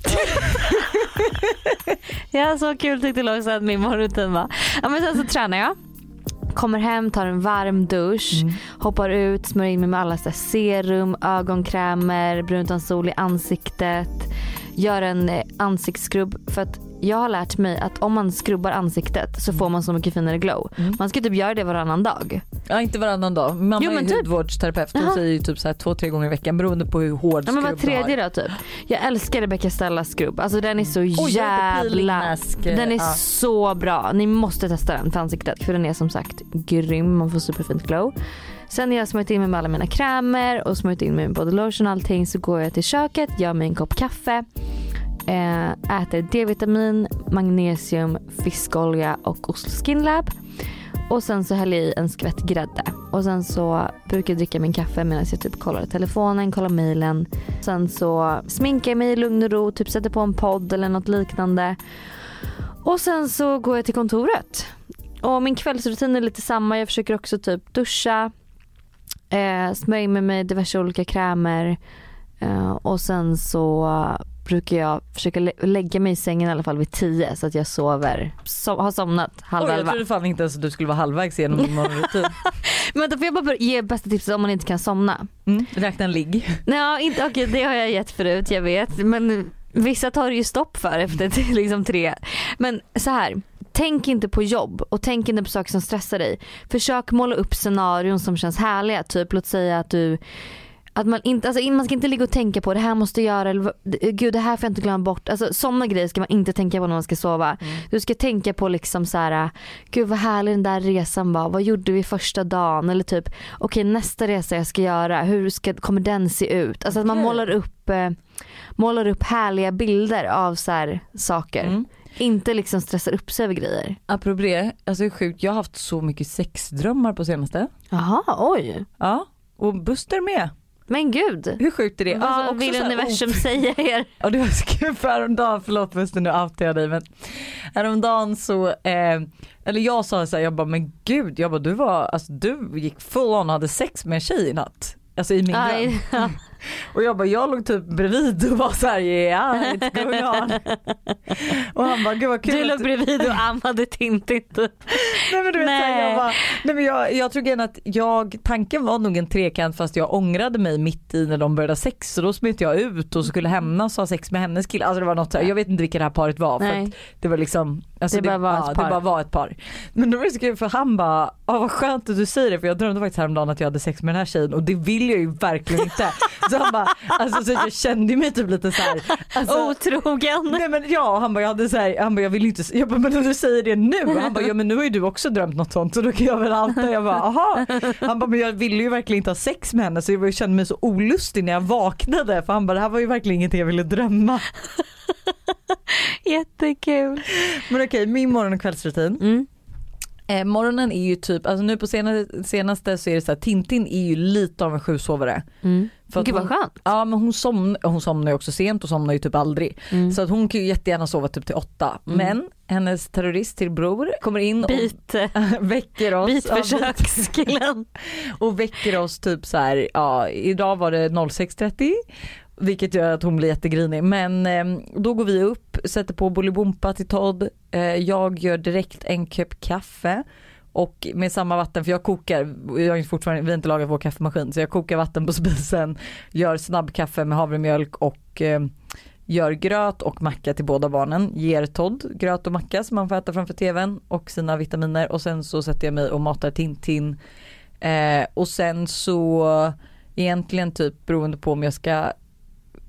[2.31, 4.53] ja så kul tyckte jag också att min morgonrutin var.
[4.83, 5.77] Ja, men sen så tränar jag.
[6.55, 8.55] Kommer hem, tar en varm dusch, Mm.
[8.79, 14.09] hoppar ut, smörjer in mig med alla så serum, ögonkrämer, brun utan sol i ansiktet.
[14.75, 19.42] Gör en eh, ansiktsskrubb för att jag har lärt mig att om man skrubbar ansiktet
[19.42, 20.70] så får man så mycket finare glow.
[20.76, 20.94] Mm.
[20.99, 22.40] Man ska typ göra det varannan dag.
[22.68, 23.57] Ja inte varannan dag.
[23.57, 24.16] Mamma Jo, men är typ.
[24.16, 24.90] hudvårdsterapeut.
[24.92, 27.44] Hon säger ju typ så här två tre gånger i veckan beroende på hur hård
[27.47, 28.03] Ja, men skrubb du har.
[28.03, 28.53] tredje dag typ.
[28.86, 30.40] Jag älskar Rebecca Stellas skrubb.
[30.40, 32.36] Alltså den är så peeling jävla...
[32.62, 33.12] Den är Ja.
[33.16, 34.11] så bra.
[34.14, 37.16] Ni måste testa den för ansiktet för den är som sagt grym.
[37.18, 38.14] Man får superfint glow.
[38.68, 41.36] Sen när jag smörjt in mig med alla mina krämer och smörjt in mig med
[41.36, 44.44] body lotion och allting så går jag till köket, gör mig en kopp kaffe.
[45.27, 50.31] Eh, äter D-vitamin, magnesium, fiskolja och ost Skin Lab.
[51.11, 52.83] Och sen så häller jag i en skvätt grädde.
[53.12, 56.68] Och och sen så brukar jag dricka min kaffe medan jag typ kollar telefonen, kollar
[56.68, 57.27] mailen.
[57.61, 60.89] Sen så sminkar jag mig i lugn och ro, typ sätter på en podd eller
[60.89, 61.77] något liknande.
[62.85, 64.66] Och sen så går jag till kontoret.
[65.22, 66.79] Och min kvällsrutin är lite samma.
[66.79, 68.31] Jag försöker också typ duscha,
[69.29, 71.77] eh, smörja in mig med diverse olika krämer.
[72.39, 73.87] Eh, och sen så
[74.47, 77.55] brukar jag försöka lä- lägga mig i sängen i alla fall vid tio så att
[77.55, 79.90] jag sover, so- har somnat halv Oj, jag elva.
[79.92, 82.24] trodde fan inte ens att du skulle vara halvvägs igenom din morgonrutin.
[82.94, 85.26] Men då får jag bara ge bästa tipset om man inte kan somna.
[85.44, 86.49] Mm, räkna en ligg.
[86.66, 88.97] Nej, inte, okej, det har jag gett förut, jag vet.
[88.99, 92.14] Men vissa tar det ju stopp för efter liksom tre.
[92.59, 93.34] Men så här.
[93.72, 96.38] Tänk inte på jobb och tänk inte på saker som stressar dig.
[96.70, 99.03] Försök måla upp scenarion som känns härliga.
[99.03, 100.18] Typ låt säga att du
[100.97, 103.38] att man, inte, alltså, man ska inte ligga och tänka på det här måste jag
[103.38, 103.72] göra, eller
[104.12, 105.28] gud det här får jag inte glömma bort.
[105.28, 107.57] Alltså, sådana grejer ska man inte tänka på när man ska sova.
[107.90, 109.51] Du ska tänka på liksom så här,
[109.90, 112.90] gud vad härlig den där resan var, vad gjorde vi första dagen?
[112.90, 113.28] Eller typ,
[113.59, 116.84] okej nästa resa jag ska göra, hur ska, kommer den se ut?
[116.84, 118.11] Alltså att man målar upp, eh,
[118.70, 121.84] målar upp härliga bilder av så här, saker.
[122.18, 123.97] Inte liksom stressar upp sig över grejer.
[124.07, 127.68] Apropå det, alltså det är sjukt, jag har haft så mycket sexdrömmar på senaste.
[127.90, 128.84] Jaha, oj.
[128.99, 129.26] Ja,
[129.57, 130.51] och Buster med.
[130.87, 131.57] Men gud.
[131.61, 132.14] Hur sjukt är det?
[132.14, 134.05] Vad Alltså, vill här universum op- säga er?
[134.18, 137.03] Ja det var så kul för häromdagen, förlåt Buster nu outar jag dig men
[137.74, 139.20] häromdagen så, eh,
[139.64, 142.70] eller jag sa så här, jag bara men gud, jag bara du var, alltså du
[142.74, 144.97] gick full on och hade sex med en tjej i natt.
[145.16, 145.57] Alltså i min
[146.11, 146.30] dröm.
[146.95, 150.77] Och jag bara, jag låg typ bredvid och var såhär yeah it's going on.
[151.75, 152.55] och han bara, gud vad kul.
[152.55, 154.57] Du låg bredvid och ammade Tintin typ.
[154.57, 156.09] Nej men du vet såhär, Nej.
[156.09, 156.33] jag bara,
[156.65, 160.15] nej men jag, jag tror igen att jag, tanken var nog en trekant fast jag
[160.15, 163.25] ångrade mig mitt i när de började ha sex så då smet jag ut och
[163.25, 164.85] skulle hämnas och ha sex med hennes kille.
[164.85, 166.67] Alltså det var något så här, jag vet inte vilka det här paret var för
[166.67, 166.85] Nej.
[166.85, 168.85] att det var liksom alltså Det bara var ett ja, par.
[168.85, 169.57] Det bara var ett par.
[169.93, 172.51] Men då var det så kul för han bara, ah, vad skönt att du säger
[172.51, 174.63] det för jag drömde faktiskt häromdagen att jag hade sex med den här tjejen och
[174.63, 176.13] det vill jag ju verkligen inte.
[176.51, 179.03] så han bara, alltså så jag kände mig typ lite så här.
[179.34, 180.49] Alltså, Otrogen.
[180.53, 182.88] Nej men ja, han bara jag hade så här, han bara jag vill inte, jag
[182.88, 185.03] bara men om du säger det nu, han bara ja men nu har ju du
[185.03, 187.66] också drömt något sånt så då kan jag väl outa, jag bara aha.
[188.01, 190.57] Han bara men jag ville ju verkligen inte ha sex med henne så jag kände
[190.57, 193.61] mig så olustig när jag vaknade för han bara det här var ju verkligen ingenting
[193.61, 194.40] jag ville drömma.
[196.24, 197.20] Jättekul.
[197.70, 199.18] Men okej, min morgon och kvällsrutin.
[199.20, 199.47] Mm.
[200.29, 203.37] Eh, morgonen är ju typ, alltså nu på senaste, senaste så är det så här,
[203.39, 205.43] Tintin är ju lite av en sjusovare.
[205.62, 205.89] Mm.
[206.12, 206.79] För Gud vad hon- skönt.
[206.85, 209.79] Ja men hon, somn, hon somnar ju också sent och somnar ju typ aldrig.
[209.91, 210.12] Mm.
[210.12, 211.99] Så att hon kan ju jättegärna sova typ till åtta.
[212.07, 212.16] Mm.
[212.18, 215.14] Men hennes terrorist till bror kommer in och Bit,
[215.61, 216.27] väcker oss.
[216.27, 217.85] bitförsökskillen.
[218.39, 221.93] och väcker oss typ så här, ja idag var det 06.30
[222.61, 224.64] vilket gör att hon blir jättegrinig men eh,
[224.97, 229.61] då går vi upp, sätter på Bolibompa till Todd, eh, jag gör direkt en kopp
[229.61, 230.22] kaffe
[230.72, 233.99] och med samma vatten för jag kokar, jag har fortfarande, vi har inte lagat vår
[233.99, 235.99] kaffemaskin så jag kokar vatten på spisen,
[236.32, 238.61] gör snabbkaffe med havremjölk och eh,
[239.24, 243.16] gör gröt och macka till båda barnen, ger Todd gröt och macka som han får
[243.16, 247.20] äta framför tvn och sina vitaminer och sen så sätter jag mig och matar Tintin.
[247.80, 249.72] Eh, och sen så
[250.16, 252.12] egentligen typ beroende på om jag ska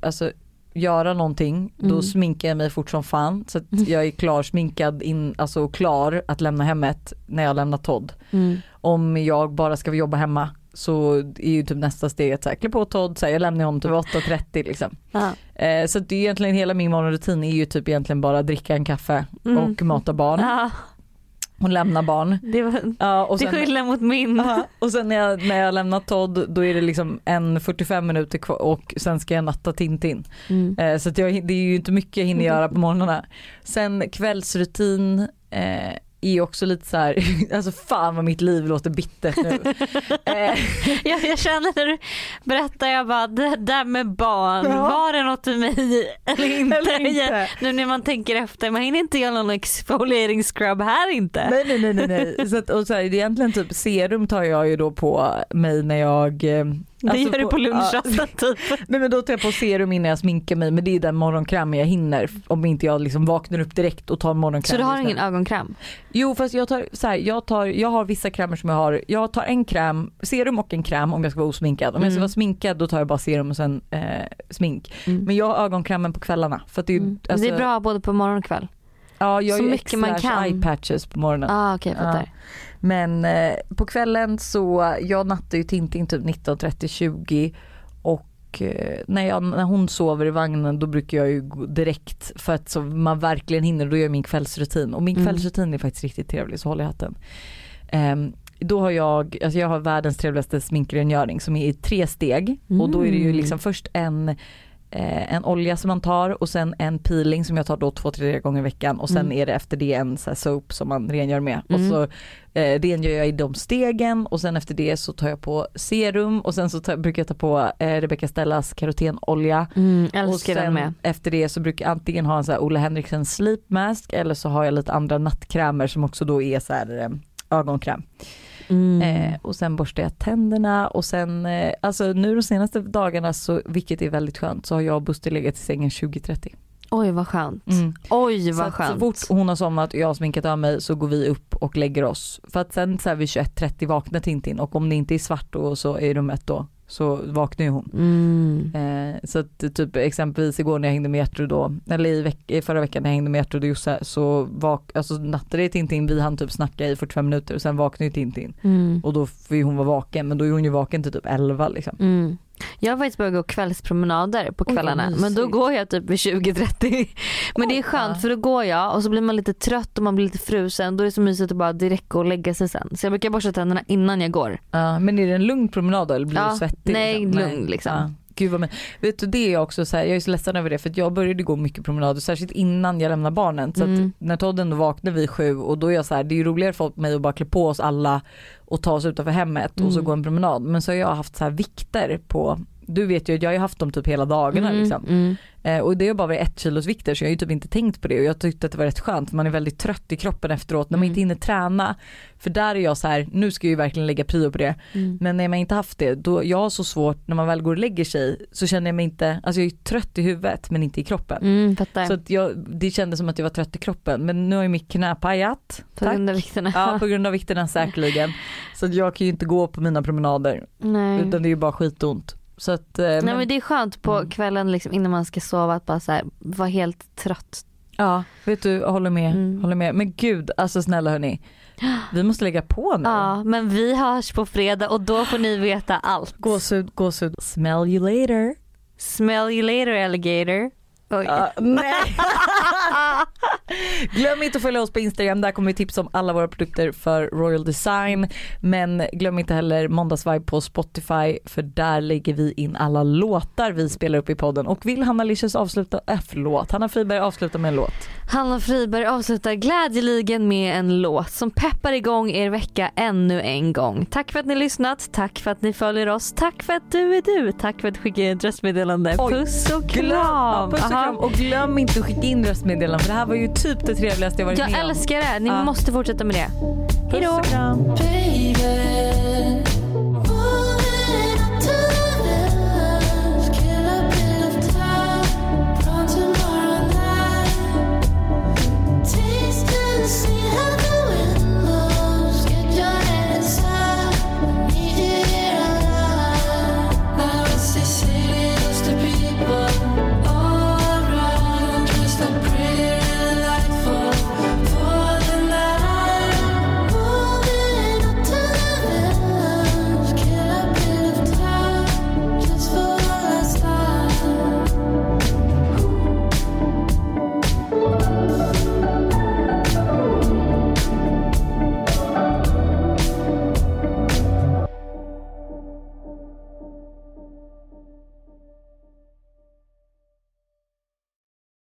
[0.02, 0.32] alltså
[0.78, 2.02] göra någonting då Mm.
[2.02, 6.22] sminkar jag mig fort som fan så att jag är klar sminkad in, alltså klar
[6.28, 8.14] att lämna hemmet när jag lämnar Todd.
[8.32, 8.58] Mm.
[8.72, 12.56] Om jag bara ska jobba hemma så är ju typ nästa steg att så här,
[12.56, 14.96] klä på Todd, så här, jag lämnar honom typ 8.30 liksom.
[15.56, 18.76] Eh, så att det är egentligen hela min morgonrutin är ju typ egentligen bara dricka
[18.76, 19.58] en kaffe Mm.
[19.58, 20.40] och mata barn.
[20.40, 20.70] Ja,
[21.60, 22.40] Hon lämnar barn.
[22.44, 24.38] det var Ja, och till sen, skillnad mot min.
[24.38, 28.08] Ja, och sen när jag, när jag lämnar Todd då är det liksom en 45
[28.08, 30.24] minuter kvar och sen ska jag natta Tintin.
[30.50, 30.78] Mm.
[30.80, 33.26] Eh, så jag, det är ju inte mycket jag hinner göra på morgnarna.
[33.64, 37.16] Sen kvällsrutin eh, är också lite så här,
[37.54, 39.60] alltså fan vad mitt liv låter bittert nu.
[40.26, 40.60] eh,
[41.04, 41.98] Jag, jag känner när du
[42.44, 44.82] berättar, jag bara det där med barn, Ja.
[44.82, 46.78] var det något för mig eller inte?
[46.78, 47.50] Eller inte.
[47.62, 51.50] Nu när man tänker efter, man hinner inte göra någon exfoliering-scrub här inte.
[51.50, 52.36] nej nej nej nej.
[52.38, 52.50] nej.
[52.50, 55.34] Så att, och så här, det är egentligen typ serum tar jag ju då på
[55.54, 56.66] mig när jag eh,
[57.02, 58.58] det alltså gör du på ja, lunchrasten typ.
[58.88, 61.16] Nej men då tar jag på serum innan jag sminkar mig men det är den
[61.16, 64.72] morgonkräm jag hinner om inte jag liksom vaknar upp direkt och tar morgonkräm.
[64.72, 65.76] Så du har ingen ögonkräm?
[66.12, 69.02] Jo fast jag tar så här, jag tar, jag har vissa krämer som jag har,
[69.08, 71.96] jag tar en kräm, serum och en kräm om jag ska vara osminkad.
[71.96, 72.22] Om jag ska Mm.
[72.22, 74.02] vara sminkad då tar jag bara serum och sen eh,
[74.50, 74.94] smink.
[75.08, 75.24] Mm.
[75.24, 77.20] Men jag har ögonkrämen på kvällarna för det är, Mm.
[77.30, 78.68] alltså, det är bra både på morgon och kväll.
[79.20, 80.44] Ja jag så ju mycket man kan.
[80.44, 81.50] eye patches på morgonen.
[81.50, 82.32] Ah, okej jag fattar.
[82.88, 87.54] Men eh, på kvällen så, jag nattar ju Tintin typ 19.30 20
[88.02, 92.32] och eh, när, jag, när hon sover i vagnen då brukar jag ju gå direkt
[92.42, 95.26] för att så man verkligen hinner, då gör jag min kvällsrutin och min Mm.
[95.28, 97.18] kvällsrutin är faktiskt riktigt trevlig så håller jag hatten.
[97.90, 102.60] Ehm, då har jag, alltså jag har världens trevligaste sminkrengöring som är i tre steg
[102.82, 103.36] och då är det ju Mm.
[103.36, 104.36] liksom först en
[104.92, 108.12] eh, en olja som man tar och sen en peeling som jag tar då två,
[108.12, 109.32] tre gånger i veckan och sen Mm.
[109.38, 111.62] är det efter det en så här soap som man rengör med.
[111.70, 111.90] Och Mm.
[111.90, 112.04] så
[112.54, 116.42] eh, rengör jag i de stegen och sen efter det så tar jag på serum
[116.42, 119.68] och sen så tar, brukar jag ta på eh, Rebecca Stellas karotenolja.
[119.76, 120.94] Mm, och sen med.
[121.02, 124.34] efter det så brukar jag antingen ha en så här Ola Henriksen sleep mask eller
[124.34, 127.10] så har jag lite andra nattkrämer som också då är så här eh,
[127.60, 128.04] ögonkräm.
[128.70, 129.02] Mm.
[129.02, 133.62] Eh, och sen borstar jag tänderna och sen, eh, alltså nu de senaste dagarna så,
[133.66, 136.56] vilket är väldigt skönt, så har jag och Buster legat i sängen 20.30.
[136.92, 137.68] Oj vad skönt.
[137.68, 137.94] Mm.
[138.10, 139.00] Oj Så vad så skönt.
[139.00, 141.78] fort hon har somnat och jag har sminkat av mig så går vi upp och
[141.78, 142.40] lägger oss.
[142.44, 145.48] För att sen så här vid 21.30 vaknar Tintin och om det inte är svart
[145.50, 147.90] då så i rummet då så vaknar ju hon.
[147.94, 148.72] Mm.
[148.76, 152.52] Eh, så att typ exempelvis igår när jag hängde med Gertrud då, eller i, veck-
[152.52, 156.08] i förra veckan när jag hängde med Gertrud och Josse så vak, alltså nattade Tintin,
[156.08, 158.54] vi hann typ snacka i 45 minuter och sen vaknade ju Tintin.
[158.62, 159.02] Mm.
[159.04, 161.26] Och då får ju hon vara vaken men då är hon ju vaken till typ
[161.26, 161.98] 11 liksom.
[162.00, 162.38] Mm.
[162.80, 166.18] Jag har faktiskt börjat gå kvällspromenader på Oj, kvällarna men då går jag typ vid
[166.18, 167.08] 20-30.
[167.58, 170.04] Men det är skönt för då går jag och så blir man lite trött och
[170.04, 170.98] man blir lite frusen.
[170.98, 172.90] Då är det så mysigt att bara direkt gå och lägga sig sen.
[172.98, 174.60] Så jag brukar borsta tänderna innan jag går.
[174.72, 176.94] Ja, men är det en lugn promenad då, eller blir Ja, du svettig?
[176.94, 177.92] nej, lugn, liksom.
[177.96, 178.12] Ja.
[178.38, 178.70] Gud vad men,
[179.00, 180.92] vet du det är jag också så här, jag är så ledsen över det för
[180.96, 183.74] jag började gå mycket promenader särskilt innan jag lämnade barnen.
[183.76, 184.12] Så Mm.
[184.20, 186.44] när Todd ändå vaknade vid sju och då är jag så här, det är ju
[186.44, 188.22] roligare för mig att bara klä på oss alla
[188.66, 190.04] och ta oss utanför hemmet och så Mm.
[190.06, 190.62] gå en promenad.
[190.62, 193.58] Men så har jag haft så här vikter på, du vet ju att jag har
[193.58, 195.06] haft dem typ hela dagarna Mm, liksom.
[195.08, 195.36] mm.
[195.64, 197.68] Eh, och det har bara varit ett kilos vikter så jag har ju typ inte
[197.68, 200.12] tänkt på det och jag tyckte att det var rätt skönt man är väldigt trött
[200.12, 201.10] i kroppen efteråt när man Mm.
[201.12, 201.96] inte hinner träna.
[202.38, 204.76] För där är jag så här, nu ska jag ju verkligen lägga prio på det.
[204.94, 205.18] Mm.
[205.22, 207.72] Men när man inte haft det, då jag har så svårt när man väl går
[207.72, 210.84] och lägger sig så känner jag mig inte, alltså jag är trött i huvudet men
[210.84, 211.38] inte i kroppen.
[211.42, 211.76] Mm.
[212.08, 214.64] Så att jag, det kändes som att jag var trött i kroppen men nu har
[214.64, 215.84] ju mitt knä pajat.
[215.96, 216.72] På grund av vikterna.
[216.76, 218.32] Ja på grund av vikterna säkerligen.
[218.76, 221.22] Så jag kan ju inte gå på mina promenader Nej.
[221.28, 222.36] utan det är ju bara skitont.
[222.58, 225.40] Så att, eh, Nej men, men det är skönt på kvällen liksom, innan man ska
[225.40, 227.64] sova att bara så här, vara helt trött.
[227.98, 229.62] Ja vet du, jag håller med, Mm.
[229.62, 229.96] håller med.
[229.96, 231.42] Men gud alltså snälla hörni.
[232.14, 233.10] Vi måste lägga på nu.
[233.10, 236.36] Ja men vi hörs på fredag och då får ni veta allt.
[236.38, 237.36] Gåshud, gåshud.
[237.42, 238.56] Smell you later.
[238.98, 240.72] Smell you later alligator.
[241.10, 241.26] Oj.
[241.26, 241.94] Ja, nej.
[244.12, 246.92] glöm inte att följa oss på Instagram, där kommer vi tipsa om alla våra produkter
[246.92, 248.28] för Royal Design.
[248.62, 253.90] Men glöm inte heller Måndagsvibe på Spotify för där lägger vi in alla låtar vi
[253.90, 254.68] spelar upp i podden.
[254.68, 257.94] Och vill Hanna Licious avsluta, äh, förlåt, Hanna Friberg avsluta med en låt.
[258.32, 264.06] Hanna Friberg avslutar glädjeligen med en låt som peppar igång er vecka ännu en gång.
[264.06, 267.16] Tack för att ni lyssnat, tack för att ni följer oss, tack för att du
[267.16, 269.16] är du, tack för att du skickar ett röstmeddelande.
[269.20, 270.72] Oj, Puss och Glöm, kram!
[270.72, 273.48] puss och kram och glöm inte att skicka in röstmeddelanden för det här var ju
[273.64, 274.90] typ det trevligaste jag varit Jag med om.
[274.90, 275.64] älskar det, ni Ja.
[275.64, 276.50] måste fortsätta med det.
[277.12, 277.84] Puss kram.
[277.84, 279.64] Baby,